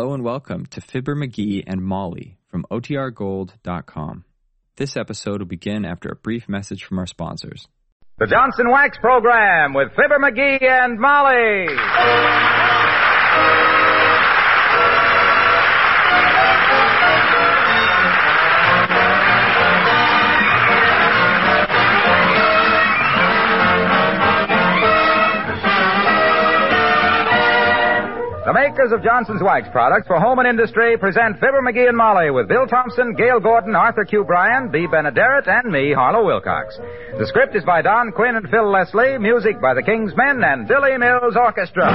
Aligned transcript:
Hello 0.00 0.14
and 0.14 0.24
welcome 0.24 0.64
to 0.64 0.80
Fibber 0.80 1.14
McGee 1.14 1.62
and 1.66 1.82
Molly 1.82 2.38
from 2.48 2.64
OTRGold.com. 2.70 4.24
This 4.76 4.96
episode 4.96 5.40
will 5.40 5.46
begin 5.46 5.84
after 5.84 6.08
a 6.08 6.16
brief 6.16 6.48
message 6.48 6.84
from 6.84 6.98
our 6.98 7.06
sponsors. 7.06 7.68
The 8.16 8.26
Johnson 8.26 8.70
Wax 8.70 8.96
Program 8.96 9.74
with 9.74 9.88
Fibber 9.90 10.18
McGee 10.18 10.62
and 10.62 10.98
Molly. 10.98 11.66
Makers 28.80 28.98
of 28.98 29.04
Johnson's 29.04 29.42
Wax 29.42 29.68
products 29.72 30.06
for 30.06 30.18
home 30.18 30.38
and 30.38 30.48
industry 30.48 30.96
present 30.96 31.34
Fibber 31.34 31.60
McGee 31.60 31.88
and 31.88 31.96
Molly 31.96 32.30
with 32.30 32.48
Bill 32.48 32.66
Thompson, 32.66 33.12
Gale 33.14 33.38
Gordon, 33.38 33.76
Arthur 33.76 34.06
Q. 34.06 34.24
Bryan, 34.24 34.70
Bea 34.70 34.86
Benaderet, 34.86 35.46
and 35.46 35.70
me, 35.70 35.92
Harlow 35.92 36.24
Wilcox. 36.24 36.78
The 37.18 37.26
script 37.26 37.54
is 37.54 37.62
by 37.62 37.82
Don 37.82 38.10
Quinn 38.10 38.36
and 38.36 38.48
Phil 38.48 38.70
Leslie, 38.72 39.18
music 39.18 39.60
by 39.60 39.74
the 39.74 39.82
King's 39.82 40.16
Men 40.16 40.42
and 40.42 40.66
Billy 40.66 40.96
Mills 40.96 41.36
Orchestra. 41.36 41.90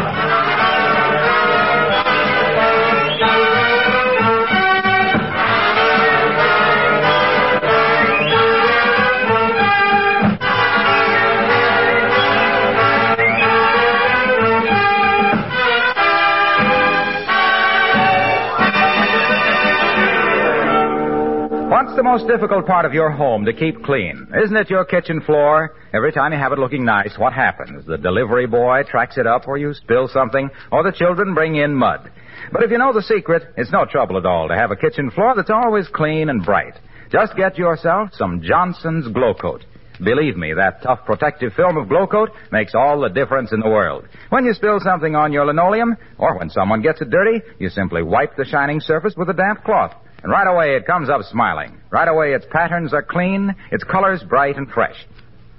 What's 21.96 22.04
the 22.04 22.12
most 22.12 22.27
difficult 22.27 22.65
part 22.68 22.84
of 22.84 22.93
your 22.93 23.10
home 23.10 23.46
to 23.46 23.54
keep 23.54 23.82
clean? 23.85 24.27
Isn't 24.43 24.57
it 24.57 24.70
your 24.70 24.84
kitchen 24.84 25.21
floor? 25.21 25.77
Every 25.93 26.12
time 26.12 26.34
you 26.34 26.37
have 26.37 26.52
it 26.52 26.60
looking 26.60 26.84
nice, 26.84 27.18
what 27.18 27.32
happens? 27.32 27.85
The 27.85 27.98
delivery 27.98 28.48
boy 28.48 28.84
tracks 28.84 29.18
it 29.18 29.26
up 29.26 29.48
or 29.48 29.57
you 29.57 29.74
spill 29.74 30.10
something, 30.10 30.49
or 30.74 30.84
the 30.84 30.91
children 30.91 31.34
bring 31.34 31.55
in 31.55 31.74
mud. 31.74 32.12
But 32.52 32.63
if 32.63 32.71
you 32.71 32.79
know 32.79 32.91
the 32.91 33.02
secret, 33.02 33.43
it's 33.55 33.71
no 33.71 33.85
trouble 33.85 34.18
at 34.18 34.26
all 34.26 34.49
to 34.49 34.55
have 34.55 34.71
a 34.71 34.76
kitchen 34.76 35.10
floor 35.10 35.35
that's 35.37 35.49
always 35.49 35.87
clean 35.87 36.27
and 36.27 36.43
bright. 36.43 36.74
Just 37.13 37.37
get 37.37 37.57
yourself 37.57 38.09
some 38.12 38.41
Johnson's 38.41 39.07
Glo-Coat. 39.07 39.63
Believe 40.04 40.35
me, 40.35 40.54
that 40.54 40.84
tough 40.84 40.99
protective 41.05 41.54
film 41.54 41.77
of 41.77 41.87
Glo-Coat 41.87 42.32
makes 42.52 42.76
all 42.76 42.99
the 42.99 43.07
difference 43.07 43.54
in 43.54 43.62
the 43.62 43.70
world. 43.70 44.05
When 44.32 44.43
you 44.43 44.54
spill 44.54 44.82
something 44.82 45.15
on 45.15 45.32
your 45.32 45.46
linoleum, 45.46 45.96
or 46.18 46.37
when 46.37 46.49
someone 46.49 46.82
gets 46.82 46.99
it 46.99 47.09
dirty, 47.09 47.40
you 47.57 47.70
simply 47.70 48.04
wipe 48.04 48.35
the 48.35 48.43
shining 48.43 48.82
surface 48.82 49.13
with 49.15 49.30
a 49.30 49.34
damp 49.34 49.63
cloth. 49.63 49.93
And 50.26 50.31
right 50.31 50.48
away 50.48 50.76
it 50.76 50.87
comes 50.87 51.07
up 51.07 51.21
smiling. 51.29 51.79
Right 51.91 52.07
away 52.07 52.34
its 52.34 52.48
patterns 52.49 52.95
are 52.95 53.04
clean, 53.04 53.54
its 53.71 53.84
colors 53.84 54.23
bright 54.27 54.57
and 54.57 54.68
fresh. 54.68 54.95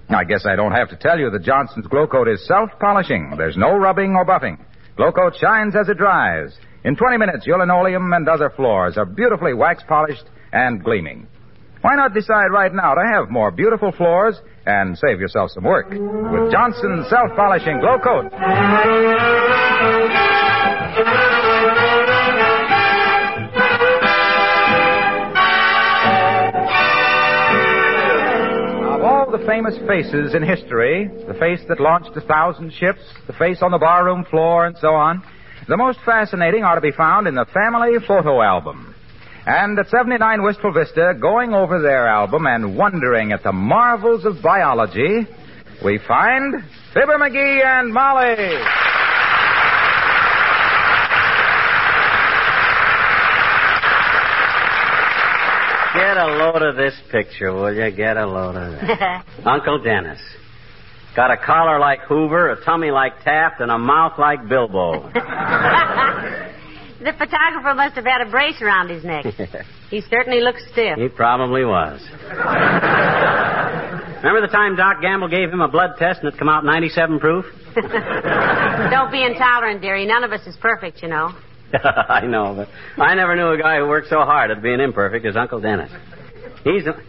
I 0.09 0.25
guess 0.25 0.45
I 0.45 0.57
don't 0.57 0.73
have 0.73 0.89
to 0.89 0.97
tell 0.97 1.21
you 1.21 1.31
that 1.31 1.45
Johnson's 1.45 1.87
Glo-Coat 1.87 2.27
is 2.27 2.45
self-polishing. 2.49 3.35
There's 3.39 3.57
no 3.57 3.77
rubbing 3.77 4.17
or 4.17 4.27
buffing. 4.27 4.59
Glo-Coat 4.97 5.35
shines 5.41 5.77
as 5.77 5.89
it 5.89 5.99
dries. 5.99 6.59
In 6.83 6.97
20 6.97 7.17
minutes, 7.17 7.47
your 7.47 7.61
linoleum 7.61 8.13
and 8.13 8.29
other 8.29 8.51
floors 8.57 8.99
are 8.99 9.07
beautifully 9.07 9.55
wax 9.55 9.85
polished 9.87 10.25
and 10.53 10.83
gleaming. 10.83 11.29
Why 11.83 11.95
not 11.95 12.13
decide 12.13 12.51
right 12.51 12.75
now 12.75 12.95
to 12.95 13.03
have 13.15 13.31
more 13.31 13.53
beautiful 13.53 13.93
floors 13.93 14.35
and 14.67 14.99
save 14.99 15.21
yourself 15.21 15.53
some 15.53 15.63
work 15.63 15.91
with 15.91 16.51
Johnson's 16.51 17.09
self-polishing 17.09 17.79
Glo-Coat? 17.79 18.33
Famous 29.47 29.79
faces 29.87 30.35
in 30.35 30.43
history, 30.43 31.09
the 31.29 31.35
face 31.35 31.61
that 31.69 31.81
launched 31.81 32.17
a 32.17 32.21
thousand 32.21 32.73
ships, 32.73 33.01
the 33.27 33.33
face 33.33 33.63
on 33.63 33.71
the 33.71 33.79
barroom 33.79 34.25
floor, 34.25 34.67
and 34.67 34.77
so 34.79 34.89
on, 34.89 35.23
the 35.69 35.77
most 35.77 35.99
fascinating 36.05 36.65
are 36.65 36.75
to 36.75 36.81
be 36.81 36.91
found 36.91 37.29
in 37.29 37.35
the 37.35 37.47
family 37.55 37.95
photo 38.07 38.43
album. 38.43 38.95
And 39.47 39.79
at 39.79 39.89
79 39.89 40.43
Wistful 40.43 40.73
Vista, 40.73 41.15
going 41.21 41.55
over 41.55 41.81
their 41.81 42.09
album 42.09 42.47
and 42.47 42.77
wondering 42.77 43.31
at 43.31 43.45
the 43.45 43.53
marvels 43.53 44.25
of 44.25 44.43
biology, 44.43 45.27
we 45.85 46.01
find 46.07 46.55
Fibber 46.93 47.17
McGee 47.19 47.65
and 47.65 47.93
Molly. 47.95 48.35
Get 55.95 56.17
a 56.19 56.36
load 56.53 56.63
of 56.63 56.77
this 56.77 56.95
picture, 57.11 57.53
will 57.53 57.73
you? 57.75 57.91
Get 57.91 58.17
a 58.17 58.27
load 58.27 58.57
of 58.57 58.75
it. 58.75 59.25
Uncle 59.47 59.83
Dennis. 59.83 60.21
Got 61.15 61.31
a 61.31 61.37
collar 61.37 61.79
like 61.79 62.01
Hoover, 62.03 62.51
a 62.53 62.65
tummy 62.65 62.91
like 62.91 63.23
Taft, 63.25 63.61
and 63.61 63.71
a 63.71 63.79
mouth 63.79 64.19
like 64.19 64.49
Bilbo. 64.49 65.11
The 66.99 67.13
photographer 67.13 67.75
must 67.75 67.95
have 67.95 68.05
had 68.07 68.27
a 68.27 68.31
brace 68.31 68.61
around 68.61 68.89
his 68.89 69.05
neck. 69.05 69.27
He 69.91 70.01
certainly 70.11 70.41
looks 70.41 70.61
stiff. 70.73 70.99
he 70.99 71.09
probably 71.09 71.65
was. 71.65 72.01
Remember 74.17 74.41
the 74.41 74.51
time 74.51 74.75
Doc 74.75 75.01
Gamble 75.01 75.29
gave 75.29 75.49
him 75.51 75.61
a 75.61 75.69
blood 75.69 75.91
test 75.97 76.21
and 76.25 76.33
it 76.33 76.39
come 76.39 76.49
out 76.49 76.65
97 76.65 77.21
proof? 77.21 77.45
Don't 77.77 79.13
be 79.13 79.23
intolerant, 79.25 79.81
dearie. 79.83 80.07
None 80.07 80.25
of 80.25 80.33
us 80.33 80.45
is 80.49 80.57
perfect, 80.57 81.03
you 81.03 81.09
know. 81.09 81.31
I 81.73 82.23
know, 82.27 82.55
but 82.57 83.01
I 83.01 83.15
never 83.15 83.37
knew 83.37 83.51
a 83.53 83.59
guy 83.59 83.77
who 83.79 83.87
worked 83.87 84.09
so 84.09 84.21
hard 84.23 84.51
at 84.51 84.61
being 84.61 84.81
imperfect 84.81 85.25
as 85.27 85.37
Uncle 85.37 85.61
Dennis. 85.61 85.93
He's 86.67 86.85
a... 86.85 87.01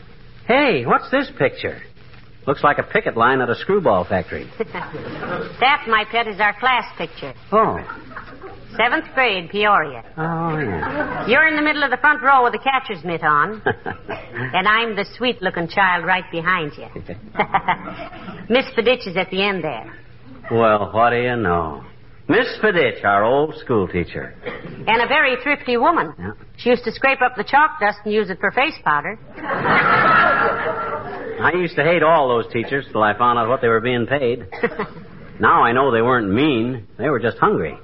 Hey, 0.48 0.86
what's 0.86 1.10
this 1.10 1.32
picture? 1.36 1.82
Looks 2.46 2.64
like 2.64 2.78
a 2.78 2.84
picket 2.84 3.18
line 3.18 3.42
at 3.42 3.50
a 3.50 3.56
screwball 3.56 4.06
factory. 4.06 4.48
that, 4.60 5.84
my 5.88 6.06
pet, 6.12 6.28
is 6.28 6.40
our 6.40 6.58
class 6.60 6.86
picture. 6.96 7.34
Oh. 7.52 7.80
Seventh 8.78 9.06
grade, 9.16 9.50
Peoria. 9.50 10.04
Oh, 10.16 10.60
yeah. 10.60 11.28
You're 11.28 11.48
in 11.48 11.56
the 11.56 11.64
middle 11.64 11.84
of 11.84 11.90
the 11.90 11.98
front 11.98 12.22
row 12.22 12.44
with 12.44 12.54
the 12.54 12.60
catcher's 12.60 13.04
mitt 13.04 13.24
on, 13.24 13.64
and 13.66 14.68
I'm 14.68 14.96
the 14.96 15.06
sweet-looking 15.18 15.70
child 15.70 16.06
right 16.06 16.30
behind 16.32 16.74
you. 16.78 16.86
Miss 18.50 18.66
Fiditch 18.78 19.08
is 19.08 19.18
at 19.18 19.32
the 19.32 19.42
end 19.42 19.64
there. 19.64 19.92
well, 20.52 20.92
what 20.94 21.10
do 21.10 21.18
you 21.18 21.36
know? 21.36 21.84
Miss 22.30 22.48
Fiditch, 22.62 23.06
our 23.06 23.24
old 23.24 23.56
school 23.56 23.88
teacher. 23.88 24.36
And 24.86 25.02
a 25.02 25.08
very 25.08 25.38
thrifty 25.44 25.78
woman. 25.78 26.14
Yeah. 26.20 26.32
She 26.58 26.70
used 26.70 26.84
to 26.84 26.92
scrape 26.92 27.22
up 27.22 27.36
the 27.38 27.44
chalk 27.46 27.80
dust 27.80 28.00
and 28.04 28.14
use 28.14 28.30
it 28.30 28.40
for 28.40 28.52
face 28.52 28.76
powder. 28.84 29.18
I 31.40 31.52
used 31.56 31.76
to 31.78 31.84
hate 31.84 32.04
all 32.04 32.28
those 32.28 32.52
teachers 32.52 32.86
till 32.92 33.02
I 33.02 33.18
found 33.18 33.40
out 33.40 33.48
what 33.48 33.62
they 33.62 33.70
were 33.70 33.80
being 33.80 34.06
paid. 34.08 34.46
now 35.40 35.64
I 35.64 35.72
know 35.72 35.90
they 35.92 36.02
weren't 36.02 36.30
mean. 36.30 36.86
They 36.98 37.10
were 37.10 37.20
just 37.20 37.38
hungry. 37.38 37.78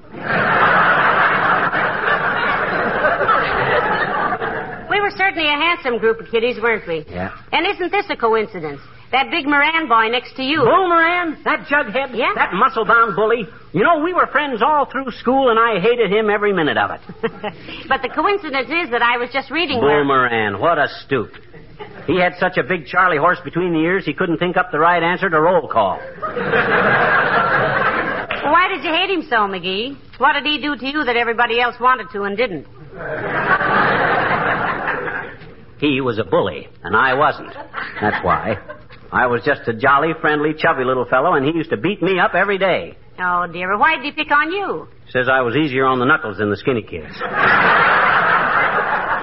We 4.90 5.00
were 5.02 5.12
certainly 5.16 5.48
a 5.48 5.58
handsome 5.58 6.00
group 6.00 6.20
of 6.20 6.28
kiddies, 6.30 6.60
weren't 6.62 6.86
we? 6.88 7.06
Yeah. 7.10 7.32
And 7.54 7.66
isn't 7.66 7.92
this 7.92 8.06
a 8.10 8.18
coincidence? 8.18 8.82
That 9.14 9.30
big 9.30 9.46
Moran 9.46 9.88
boy 9.88 10.10
next 10.10 10.36
to 10.38 10.44
you. 10.44 10.58
Bull 10.58 10.90
Moran? 10.90 11.38
That 11.46 11.68
jughead? 11.70 12.18
Yeah. 12.18 12.34
That 12.34 12.52
muscle-bound 12.54 13.16
bully? 13.16 13.46
You 13.72 13.84
know, 13.84 14.00
we 14.04 14.12
were 14.12 14.26
friends 14.26 14.64
all 14.66 14.90
through 14.90 15.12
school, 15.12 15.52
and 15.52 15.60
I 15.60 15.80
hated 15.80 16.12
him 16.12 16.32
every 16.32 16.52
minute 16.52 16.78
of 16.78 16.90
it. 16.90 17.02
but 17.88 18.02
the 18.02 18.10
coincidence 18.10 18.70
is 18.70 18.90
that 18.90 19.04
I 19.04 19.18
was 19.18 19.30
just 19.32 19.52
reading 19.52 19.80
Bull 19.80 19.88
where... 19.88 20.04
Moran, 20.04 20.60
what 20.60 20.80
a 20.80 20.88
stoop. 21.06 21.30
He 22.08 22.20
had 22.20 22.34
such 22.40 22.58
a 22.58 22.64
big 22.64 22.88
Charlie 22.88 23.18
horse 23.18 23.38
between 23.44 23.74
the 23.74 23.80
ears, 23.80 24.04
he 24.04 24.16
couldn't 24.16 24.40
think 24.40 24.58
up 24.58 24.72
the 24.72 24.80
right 24.80 25.04
answer 25.04 25.30
to 25.30 25.40
roll 25.40 25.68
call. 25.68 26.00
Why 28.50 28.68
did 28.68 28.84
you 28.84 28.92
hate 28.92 29.12
him 29.12 29.22
so, 29.30 29.46
McGee? 29.46 29.96
What 30.18 30.34
did 30.34 30.46
he 30.46 30.60
do 30.60 30.76
to 30.76 30.86
you 30.88 31.04
that 31.04 31.16
everybody 31.16 31.62
else 31.62 31.76
wanted 31.80 32.08
to 32.14 32.24
and 32.24 32.36
didn't? 32.36 32.66
He 35.80 36.02
was 36.02 36.18
a 36.18 36.24
bully, 36.24 36.68
and 36.84 36.96
I 36.96 37.14
wasn't. 37.14 37.54
That's 38.02 38.24
why. 38.26 38.58
I 39.14 39.28
was 39.28 39.44
just 39.46 39.68
a 39.68 39.74
jolly, 39.74 40.10
friendly, 40.20 40.54
chubby 40.58 40.84
little 40.84 41.06
fellow, 41.06 41.36
and 41.36 41.46
he 41.46 41.52
used 41.54 41.70
to 41.70 41.78
beat 41.78 42.02
me 42.02 42.20
up 42.20 42.34
every 42.34 42.58
day. 42.58 42.98
Oh, 43.20 43.46
dear. 43.46 43.78
Why 43.78 43.96
did 43.96 44.06
he 44.06 44.12
pick 44.12 44.32
on 44.32 44.52
you? 44.52 44.88
Says 45.10 45.30
I 45.30 45.42
was 45.42 45.56
easier 45.56 45.86
on 45.86 46.00
the 46.00 46.06
knuckles 46.06 46.38
than 46.38 46.50
the 46.50 46.58
skinny 46.58 46.82
kids. 46.82 47.14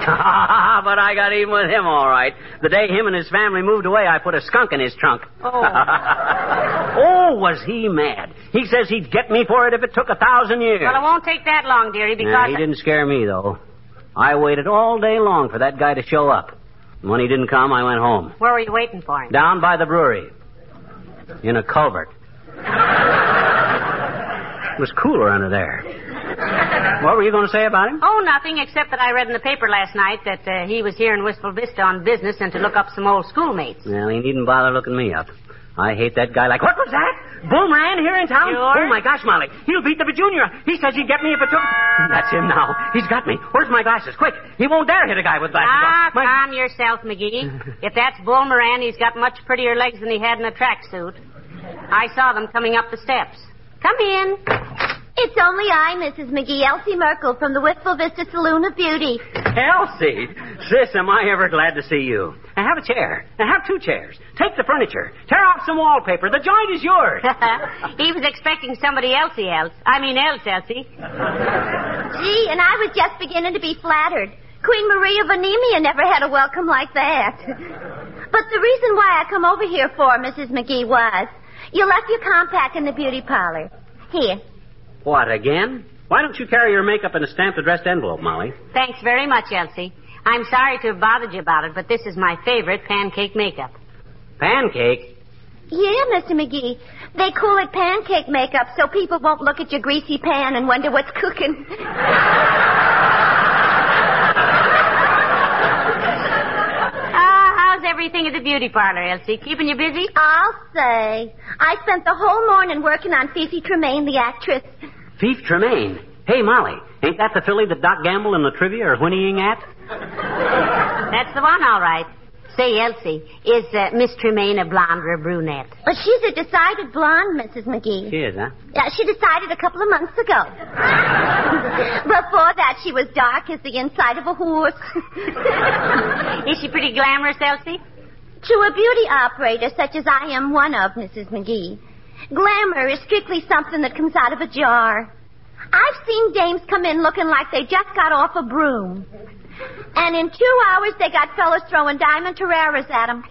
Ah, 0.03 0.81
but 0.83 0.97
I 0.97 1.13
got 1.13 1.31
even 1.31 1.53
with 1.53 1.69
him 1.69 1.85
all 1.85 2.09
right. 2.09 2.33
The 2.63 2.69
day 2.69 2.87
him 2.87 3.05
and 3.05 3.15
his 3.15 3.29
family 3.29 3.61
moved 3.61 3.85
away, 3.85 4.07
I 4.07 4.17
put 4.17 4.33
a 4.33 4.41
skunk 4.41 4.71
in 4.71 4.79
his 4.79 4.95
trunk. 4.95 5.21
Oh. 5.43 5.51
oh, 5.53 7.35
was 7.37 7.61
he 7.67 7.87
mad? 7.87 8.33
He 8.51 8.65
says 8.65 8.89
he'd 8.89 9.11
get 9.11 9.29
me 9.29 9.45
for 9.47 9.67
it 9.67 9.75
if 9.75 9.83
it 9.83 9.93
took 9.93 10.09
a 10.09 10.15
thousand 10.15 10.61
years. 10.61 10.81
Well, 10.81 10.95
it 10.95 11.03
won't 11.03 11.23
take 11.23 11.45
that 11.45 11.65
long, 11.65 11.91
dearie, 11.91 12.15
because... 12.15 12.49
He 12.49 12.55
didn't 12.57 12.77
scare 12.77 13.05
me, 13.05 13.25
though. 13.25 13.59
I 14.15 14.35
waited 14.35 14.65
all 14.65 14.99
day 14.99 15.19
long 15.19 15.49
for 15.49 15.59
that 15.59 15.77
guy 15.77 15.93
to 15.93 16.01
show 16.01 16.29
up. 16.29 16.57
When 17.01 17.19
he 17.19 17.27
didn't 17.27 17.47
come, 17.47 17.73
I 17.73 17.83
went 17.83 17.99
home. 17.99 18.33
Where 18.37 18.53
were 18.53 18.59
you 18.59 18.71
waiting 18.71 19.01
for 19.01 19.23
him? 19.23 19.31
Down 19.31 19.59
by 19.59 19.77
the 19.77 19.85
brewery. 19.85 20.29
In 21.43 21.57
a 21.57 21.63
culvert. 21.63 22.09
It 24.71 24.79
was 24.79 24.91
cooler 24.93 25.29
under 25.29 25.49
there. 25.49 25.83
What 27.03 27.17
were 27.17 27.23
you 27.23 27.31
going 27.31 27.45
to 27.45 27.51
say 27.51 27.65
about 27.65 27.89
him? 27.89 27.99
Oh, 28.01 28.21
nothing, 28.23 28.57
except 28.57 28.89
that 28.91 29.01
I 29.01 29.11
read 29.11 29.27
in 29.27 29.33
the 29.33 29.39
paper 29.39 29.67
last 29.67 29.95
night 29.95 30.19
that 30.25 30.47
uh, 30.47 30.65
he 30.65 30.81
was 30.81 30.95
here 30.95 31.13
in 31.13 31.23
Wistful 31.23 31.51
Vista 31.51 31.81
on 31.81 32.03
business 32.03 32.37
and 32.39 32.51
to 32.53 32.59
look 32.59 32.75
up 32.75 32.87
some 32.95 33.05
old 33.05 33.25
schoolmates. 33.27 33.81
Well, 33.85 34.07
he 34.07 34.19
needn't 34.19 34.45
bother 34.45 34.71
looking 34.71 34.95
me 34.95 35.13
up. 35.13 35.27
I 35.77 35.95
hate 35.95 36.15
that 36.15 36.33
guy 36.33 36.47
like. 36.47 36.61
What 36.61 36.75
was 36.75 36.91
that? 36.91 37.13
Bull 37.49 37.67
Moran 37.67 37.99
here 37.99 38.15
in 38.21 38.27
town? 38.27 38.53
Sure. 38.53 38.85
Oh 38.85 38.87
my 38.89 39.01
gosh, 39.01 39.21
Molly, 39.25 39.47
he'll 39.65 39.81
beat 39.81 39.97
the 39.97 40.05
Junior. 40.13 40.45
He 40.65 40.77
says 40.77 40.93
he'd 40.93 41.07
get 41.07 41.23
me 41.23 41.33
if 41.33 41.41
it 41.41 41.49
took. 41.49 41.63
That's 42.11 42.29
him 42.29 42.47
now. 42.47 42.75
He's 42.93 43.07
got 43.07 43.25
me. 43.25 43.37
Where's 43.51 43.69
my 43.71 43.81
glasses? 43.81 44.13
Quick! 44.17 44.35
He 44.57 44.67
won't 44.67 44.87
dare 44.87 45.07
hit 45.07 45.17
a 45.17 45.23
guy 45.23 45.39
with 45.39 45.51
glasses. 45.51 45.71
Ah, 45.71 46.07
on. 46.07 46.11
My- 46.13 46.25
calm 46.25 46.53
yourself, 46.53 47.01
McGee. 47.01 47.49
if 47.81 47.93
that's 47.95 48.19
Bull 48.25 48.45
Moran, 48.45 48.81
he's 48.81 48.97
got 48.97 49.15
much 49.15 49.39
prettier 49.45 49.75
legs 49.75 49.99
than 49.99 50.09
he 50.09 50.19
had 50.19 50.39
in 50.39 50.45
a 50.45 50.51
tracksuit. 50.51 51.15
I 51.89 52.07
saw 52.15 52.33
them 52.33 52.47
coming 52.47 52.75
up 52.75 52.91
the 52.91 52.97
steps. 52.97 53.37
Come 53.81 53.97
in. 53.97 54.37
It's 55.21 55.37
only 55.37 55.69
I, 55.69 56.01
Mrs. 56.01 56.33
McGee, 56.33 56.65
Elsie 56.65 56.97
Merkel 56.97 57.37
from 57.37 57.53
the 57.53 57.61
Wistful 57.61 57.93
Vista 57.93 58.25
Saloon 58.33 58.65
of 58.65 58.73
Beauty. 58.73 59.21
Elsie, 59.53 60.25
sis, 60.65 60.89
am 60.97 61.13
I 61.13 61.29
ever 61.29 61.45
glad 61.45 61.77
to 61.77 61.83
see 61.85 62.09
you? 62.09 62.33
Now 62.57 62.65
have 62.65 62.81
a 62.81 62.87
chair. 62.89 63.29
Now 63.37 63.45
have 63.45 63.61
two 63.69 63.77
chairs. 63.77 64.17
Take 64.33 64.57
the 64.57 64.65
furniture. 64.65 65.13
Tear 65.29 65.45
off 65.45 65.61
some 65.69 65.77
wallpaper. 65.77 66.33
The 66.33 66.41
joint 66.41 66.73
is 66.73 66.81
yours. 66.81 67.21
he 68.01 68.09
was 68.17 68.25
expecting 68.25 68.73
somebody 68.81 69.13
else 69.13 69.37
else. 69.37 69.69
I 69.85 70.01
mean 70.01 70.17
else, 70.17 70.41
Elsie. 70.41 70.89
Gee, 70.89 72.43
and 72.49 72.57
I 72.57 72.73
was 72.81 72.89
just 72.97 73.21
beginning 73.21 73.53
to 73.53 73.61
be 73.61 73.77
flattered. 73.77 74.33
Queen 74.65 74.85
Maria 74.89 75.21
of 75.21 75.29
Anemia 75.29 75.85
never 75.85 76.01
had 76.01 76.25
a 76.25 76.33
welcome 76.33 76.65
like 76.65 76.89
that. 76.97 77.37
But 77.45 78.43
the 78.49 78.57
reason 78.57 78.89
why 78.97 79.21
I 79.21 79.29
come 79.29 79.45
over 79.45 79.69
here 79.69 79.93
for, 79.93 80.17
Mrs. 80.17 80.49
McGee, 80.49 80.89
was 80.89 81.29
you 81.73 81.85
left 81.85 82.09
your 82.09 82.25
compact 82.25 82.73
in 82.75 82.85
the 82.89 82.91
beauty 82.91 83.21
parlor. 83.21 83.69
Here. 84.09 84.41
What, 85.03 85.31
again? 85.31 85.85
Why 86.07 86.21
don't 86.21 86.37
you 86.37 86.47
carry 86.47 86.71
your 86.71 86.83
makeup 86.83 87.15
in 87.15 87.23
a 87.23 87.27
stamped 87.27 87.57
addressed 87.57 87.87
envelope, 87.87 88.19
Molly? 88.19 88.53
Thanks 88.73 88.99
very 89.01 89.25
much, 89.25 89.45
Elsie. 89.51 89.93
I'm 90.25 90.43
sorry 90.49 90.77
to 90.79 90.87
have 90.89 90.99
bothered 90.99 91.33
you 91.33 91.39
about 91.39 91.63
it, 91.63 91.73
but 91.73 91.87
this 91.87 92.01
is 92.05 92.15
my 92.15 92.35
favorite 92.45 92.81
pancake 92.87 93.35
makeup. 93.35 93.71
Pancake? 94.39 95.17
Yeah, 95.69 96.03
Mr. 96.13 96.31
McGee. 96.31 96.77
They 97.15 97.31
call 97.31 97.57
it 97.63 97.71
pancake 97.71 98.27
makeup 98.27 98.67
so 98.77 98.87
people 98.87 99.19
won't 99.21 99.41
look 99.41 99.59
at 99.59 99.71
your 99.71 99.81
greasy 99.81 100.17
pan 100.17 100.55
and 100.55 100.67
wonder 100.67 100.91
what's 100.91 101.11
cooking. 101.15 101.65
Ah, 107.13 107.53
how's 107.55 107.83
everything 108.01 108.25
at 108.25 108.33
the 108.33 108.43
beauty 108.43 108.67
parlor, 108.67 109.03
Elsie? 109.03 109.37
Keeping 109.37 109.67
you 109.67 109.75
busy? 109.77 110.07
I'll 110.15 110.53
say. 110.73 111.33
I 111.59 111.75
spent 111.83 112.03
the 112.03 112.15
whole 112.15 112.47
morning 112.47 112.81
working 112.81 113.13
on 113.13 113.27
Fifi 113.31 113.61
Tremaine, 113.61 114.05
the 114.05 114.17
actress. 114.17 114.63
Fifi 115.19 115.43
Tremaine. 115.45 115.99
Hey, 116.25 116.41
Molly, 116.41 116.77
ain't 117.03 117.17
that 117.19 117.31
the 117.35 117.41
filly 117.45 117.65
that 117.69 117.81
Doc 117.81 118.03
Gamble 118.03 118.33
and 118.33 118.43
La 118.43 118.49
Trivia 118.57 118.85
are 118.85 118.97
whinnying 118.97 119.39
at? 119.39 119.61
That's 119.87 121.33
the 121.35 121.41
one, 121.41 121.61
all 121.63 121.79
right. 121.79 122.05
Say, 122.57 122.79
Elsie, 122.79 123.21
is 123.45 123.65
uh, 123.71 123.91
Miss 123.93 124.11
Tremaine 124.19 124.59
a 124.59 124.65
blonde 124.65 125.05
or 125.05 125.13
a 125.13 125.21
brunette? 125.21 125.67
But 125.85 125.95
she's 126.03 126.21
a 126.25 126.33
decided 126.35 126.91
blonde, 126.91 127.39
Mrs. 127.39 127.63
McGee. 127.63 128.09
She 128.09 128.17
is, 128.17 128.35
huh? 128.35 128.49
Yeah, 128.75 128.89
she 128.97 129.05
decided 129.05 129.51
a 129.51 129.55
couple 129.55 129.81
of 129.81 129.89
months 129.89 130.17
ago. 130.17 130.41
Before 132.03 132.51
that, 132.57 132.81
she 132.83 132.91
was 132.91 133.07
dark 133.15 133.49
as 133.49 133.61
the 133.63 133.77
inside 133.77 134.17
of 134.17 134.27
a 134.27 134.33
horse. 134.33 134.73
Is 136.49 136.59
she 136.59 136.67
pretty 136.67 136.91
glamorous, 136.93 137.37
Elsie? 137.39 137.79
To 138.43 138.53
a 138.53 138.73
beauty 138.73 139.07
operator 139.07 139.69
such 139.77 139.95
as 139.95 140.05
I 140.07 140.33
am 140.35 140.51
one 140.51 140.73
of, 140.73 140.91
Mrs. 140.93 141.29
McGee, 141.29 141.77
glamour 142.33 142.87
is 142.87 142.99
strictly 143.05 143.43
something 143.47 143.81
that 143.81 143.95
comes 143.95 144.15
out 144.15 144.33
of 144.33 144.41
a 144.41 144.47
jar. 144.47 145.13
I've 145.71 146.05
seen 146.07 146.33
dames 146.33 146.61
come 146.67 146.83
in 146.83 147.03
looking 147.03 147.27
like 147.27 147.47
they 147.51 147.61
just 147.61 147.93
got 147.95 148.11
off 148.11 148.31
a 148.35 148.41
broom. 148.41 149.05
And 149.95 150.15
in 150.15 150.29
two 150.29 150.59
hours, 150.69 150.93
they 150.97 151.09
got 151.09 151.35
fellas 151.35 151.61
throwing 151.69 151.99
diamond 151.99 152.35
Terreras 152.35 152.89
at 152.89 153.07
them. 153.07 153.23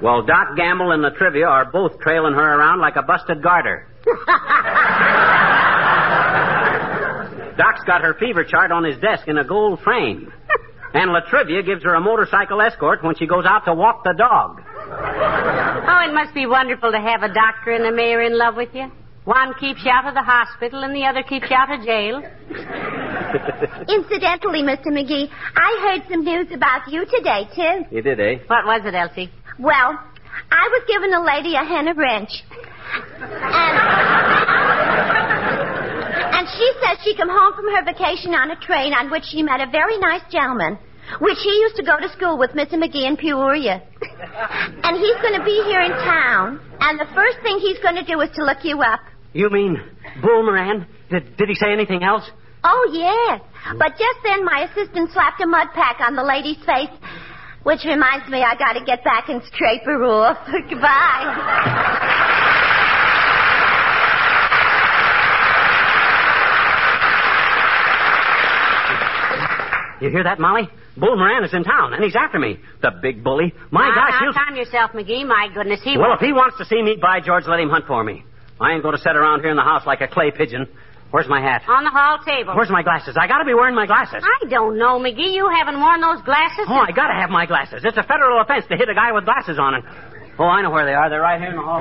Well, 0.00 0.22
Doc 0.22 0.56
Gamble 0.56 0.92
and 0.92 1.02
La 1.02 1.10
Trivia 1.10 1.46
are 1.46 1.64
both 1.64 1.98
trailing 1.98 2.34
her 2.34 2.58
around 2.58 2.80
like 2.80 2.94
a 2.96 3.02
busted 3.02 3.42
garter. 3.42 3.88
Doc's 7.56 7.84
got 7.86 8.02
her 8.02 8.14
fever 8.14 8.44
chart 8.44 8.70
on 8.70 8.84
his 8.84 8.98
desk 8.98 9.28
in 9.28 9.38
a 9.38 9.44
gold 9.44 9.80
frame. 9.80 10.32
And 10.94 11.12
La 11.12 11.20
Trivia 11.28 11.62
gives 11.62 11.82
her 11.82 11.94
a 11.94 12.00
motorcycle 12.00 12.60
escort 12.60 13.02
when 13.02 13.16
she 13.16 13.26
goes 13.26 13.44
out 13.44 13.64
to 13.66 13.74
walk 13.74 14.04
the 14.04 14.14
dog. 14.16 14.62
Oh, 14.62 16.00
it 16.08 16.14
must 16.14 16.32
be 16.34 16.46
wonderful 16.46 16.92
to 16.92 17.00
have 17.00 17.22
a 17.22 17.34
doctor 17.34 17.72
and 17.72 17.84
a 17.84 17.92
mayor 17.92 18.22
in 18.22 18.38
love 18.38 18.54
with 18.54 18.70
you. 18.72 18.90
One 19.24 19.54
keeps 19.58 19.80
you 19.84 19.90
out 19.90 20.06
of 20.06 20.14
the 20.14 20.22
hospital 20.22 20.84
and 20.84 20.94
the 20.94 21.04
other 21.04 21.22
keeps 21.22 21.50
you 21.50 21.56
out 21.56 21.72
of 21.72 21.84
jail. 21.84 22.22
Incidentally, 23.88 24.62
Mr. 24.62 24.86
McGee, 24.88 25.28
I 25.56 25.78
heard 25.82 26.02
some 26.10 26.24
news 26.24 26.48
about 26.52 26.86
you 26.88 27.04
today, 27.06 27.48
too. 27.56 27.86
You 27.90 28.02
did, 28.02 28.20
eh? 28.20 28.44
What 28.46 28.64
was 28.64 28.82
it, 28.84 28.94
Elsie? 28.94 29.32
Well, 29.58 29.98
I 30.50 30.68
was 30.68 30.82
giving 30.86 31.12
a 31.12 31.24
lady 31.24 31.54
a 31.56 31.64
henna 31.64 31.94
wrench. 31.94 32.30
And, 33.20 33.78
and 36.44 36.52
she 36.52 36.72
says 36.84 36.98
she 37.02 37.16
come 37.16 37.30
home 37.30 37.54
from 37.54 37.72
her 37.72 37.84
vacation 37.84 38.34
on 38.34 38.50
a 38.50 38.56
train 38.60 38.92
on 38.92 39.10
which 39.10 39.24
she 39.24 39.42
met 39.42 39.64
a 39.64 39.70
very 39.72 39.96
nice 39.96 40.20
gentleman, 40.30 40.76
which 41.20 41.38
he 41.40 41.48
used 41.48 41.76
to 41.76 41.82
go 41.82 41.96
to 41.98 42.08
school 42.12 42.36
with 42.36 42.50
Mr. 42.50 42.74
McGee 42.74 43.08
in 43.08 43.16
Peoria. 43.16 43.80
And 44.84 44.98
he's 44.98 45.16
going 45.22 45.38
to 45.38 45.44
be 45.44 45.62
here 45.64 45.80
in 45.80 45.90
town, 45.90 46.60
and 46.80 47.00
the 47.00 47.08
first 47.14 47.38
thing 47.42 47.58
he's 47.58 47.78
going 47.78 47.94
to 47.94 48.04
do 48.04 48.20
is 48.20 48.28
to 48.36 48.44
look 48.44 48.58
you 48.62 48.82
up. 48.82 49.00
You 49.32 49.48
mean 49.48 49.80
Bull 50.20 50.42
Moran? 50.44 50.86
Did, 51.08 51.36
did 51.38 51.48
he 51.48 51.54
say 51.54 51.72
anything 51.72 52.02
else? 52.02 52.28
Oh, 52.62 52.90
yes. 52.92 53.40
But 53.78 53.92
just 53.96 54.18
then 54.24 54.44
my 54.44 54.68
assistant 54.68 55.12
slapped 55.12 55.40
a 55.40 55.46
mud 55.46 55.68
pack 55.74 56.00
on 56.00 56.14
the 56.16 56.22
lady's 56.22 56.62
face, 56.66 56.92
which 57.62 57.84
reminds 57.84 58.28
me 58.28 58.42
I 58.42 58.54
got 58.56 58.74
to 58.74 58.84
get 58.84 59.02
back 59.04 59.28
and 59.28 59.42
scrape 59.44 59.84
her 59.84 60.04
off. 60.04 60.36
Goodbye. 60.68 61.93
You 70.04 70.10
hear 70.10 70.24
that, 70.24 70.38
Molly? 70.38 70.68
Bull 70.98 71.16
Moran 71.16 71.44
is 71.44 71.54
in 71.54 71.64
town, 71.64 71.94
and 71.94 72.04
he's 72.04 72.14
after 72.14 72.38
me. 72.38 72.60
The 72.82 72.92
big 73.00 73.24
bully. 73.24 73.54
My 73.70 73.88
now, 73.88 73.94
gosh, 73.94 74.10
now, 74.12 74.20
he'll... 74.20 74.34
calm 74.36 74.54
yourself, 74.54 74.90
McGee. 74.92 75.24
My 75.26 75.48
goodness, 75.48 75.80
he 75.82 75.96
Well, 75.96 76.10
won't- 76.12 76.20
if 76.20 76.26
he 76.26 76.32
wants 76.34 76.58
to 76.58 76.66
see 76.66 76.82
me, 76.82 76.96
by 77.00 77.20
George, 77.24 77.46
let 77.48 77.58
him 77.58 77.70
hunt 77.70 77.86
for 77.86 78.04
me. 78.04 78.22
I 78.60 78.72
ain't 78.72 78.82
going 78.82 78.94
to 78.94 79.00
sit 79.00 79.16
around 79.16 79.40
here 79.40 79.48
in 79.48 79.56
the 79.56 79.64
house 79.64 79.86
like 79.86 80.02
a 80.02 80.06
clay 80.06 80.30
pigeon. 80.30 80.68
Where's 81.10 81.26
my 81.26 81.40
hat? 81.40 81.62
On 81.68 81.84
the 81.84 81.90
hall 81.90 82.18
table. 82.20 82.52
Where's 82.54 82.68
my 82.68 82.82
glasses? 82.82 83.16
I 83.18 83.26
got 83.26 83.38
to 83.38 83.46
be 83.46 83.54
wearing 83.54 83.74
my 83.74 83.86
glasses. 83.86 84.22
I 84.22 84.44
don't 84.50 84.76
know, 84.76 85.00
McGee. 85.00 85.32
You 85.32 85.48
haven't 85.48 85.80
worn 85.80 86.02
those 86.02 86.20
glasses. 86.22 86.66
Oh, 86.68 86.74
I 86.76 86.92
got 86.92 87.08
to 87.08 87.14
have 87.14 87.30
my 87.30 87.46
glasses. 87.46 87.80
It's 87.82 87.96
a 87.96 88.02
federal 88.02 88.42
offense 88.42 88.66
to 88.68 88.76
hit 88.76 88.90
a 88.90 88.94
guy 88.94 89.10
with 89.12 89.24
glasses 89.24 89.58
on. 89.58 89.74
And 89.74 89.84
oh, 90.38 90.44
I 90.44 90.60
know 90.60 90.70
where 90.70 90.84
they 90.84 90.92
are. 90.92 91.08
They're 91.08 91.22
right 91.22 91.40
here 91.40 91.48
in 91.50 91.56
the 91.56 91.62
hall. 91.62 91.80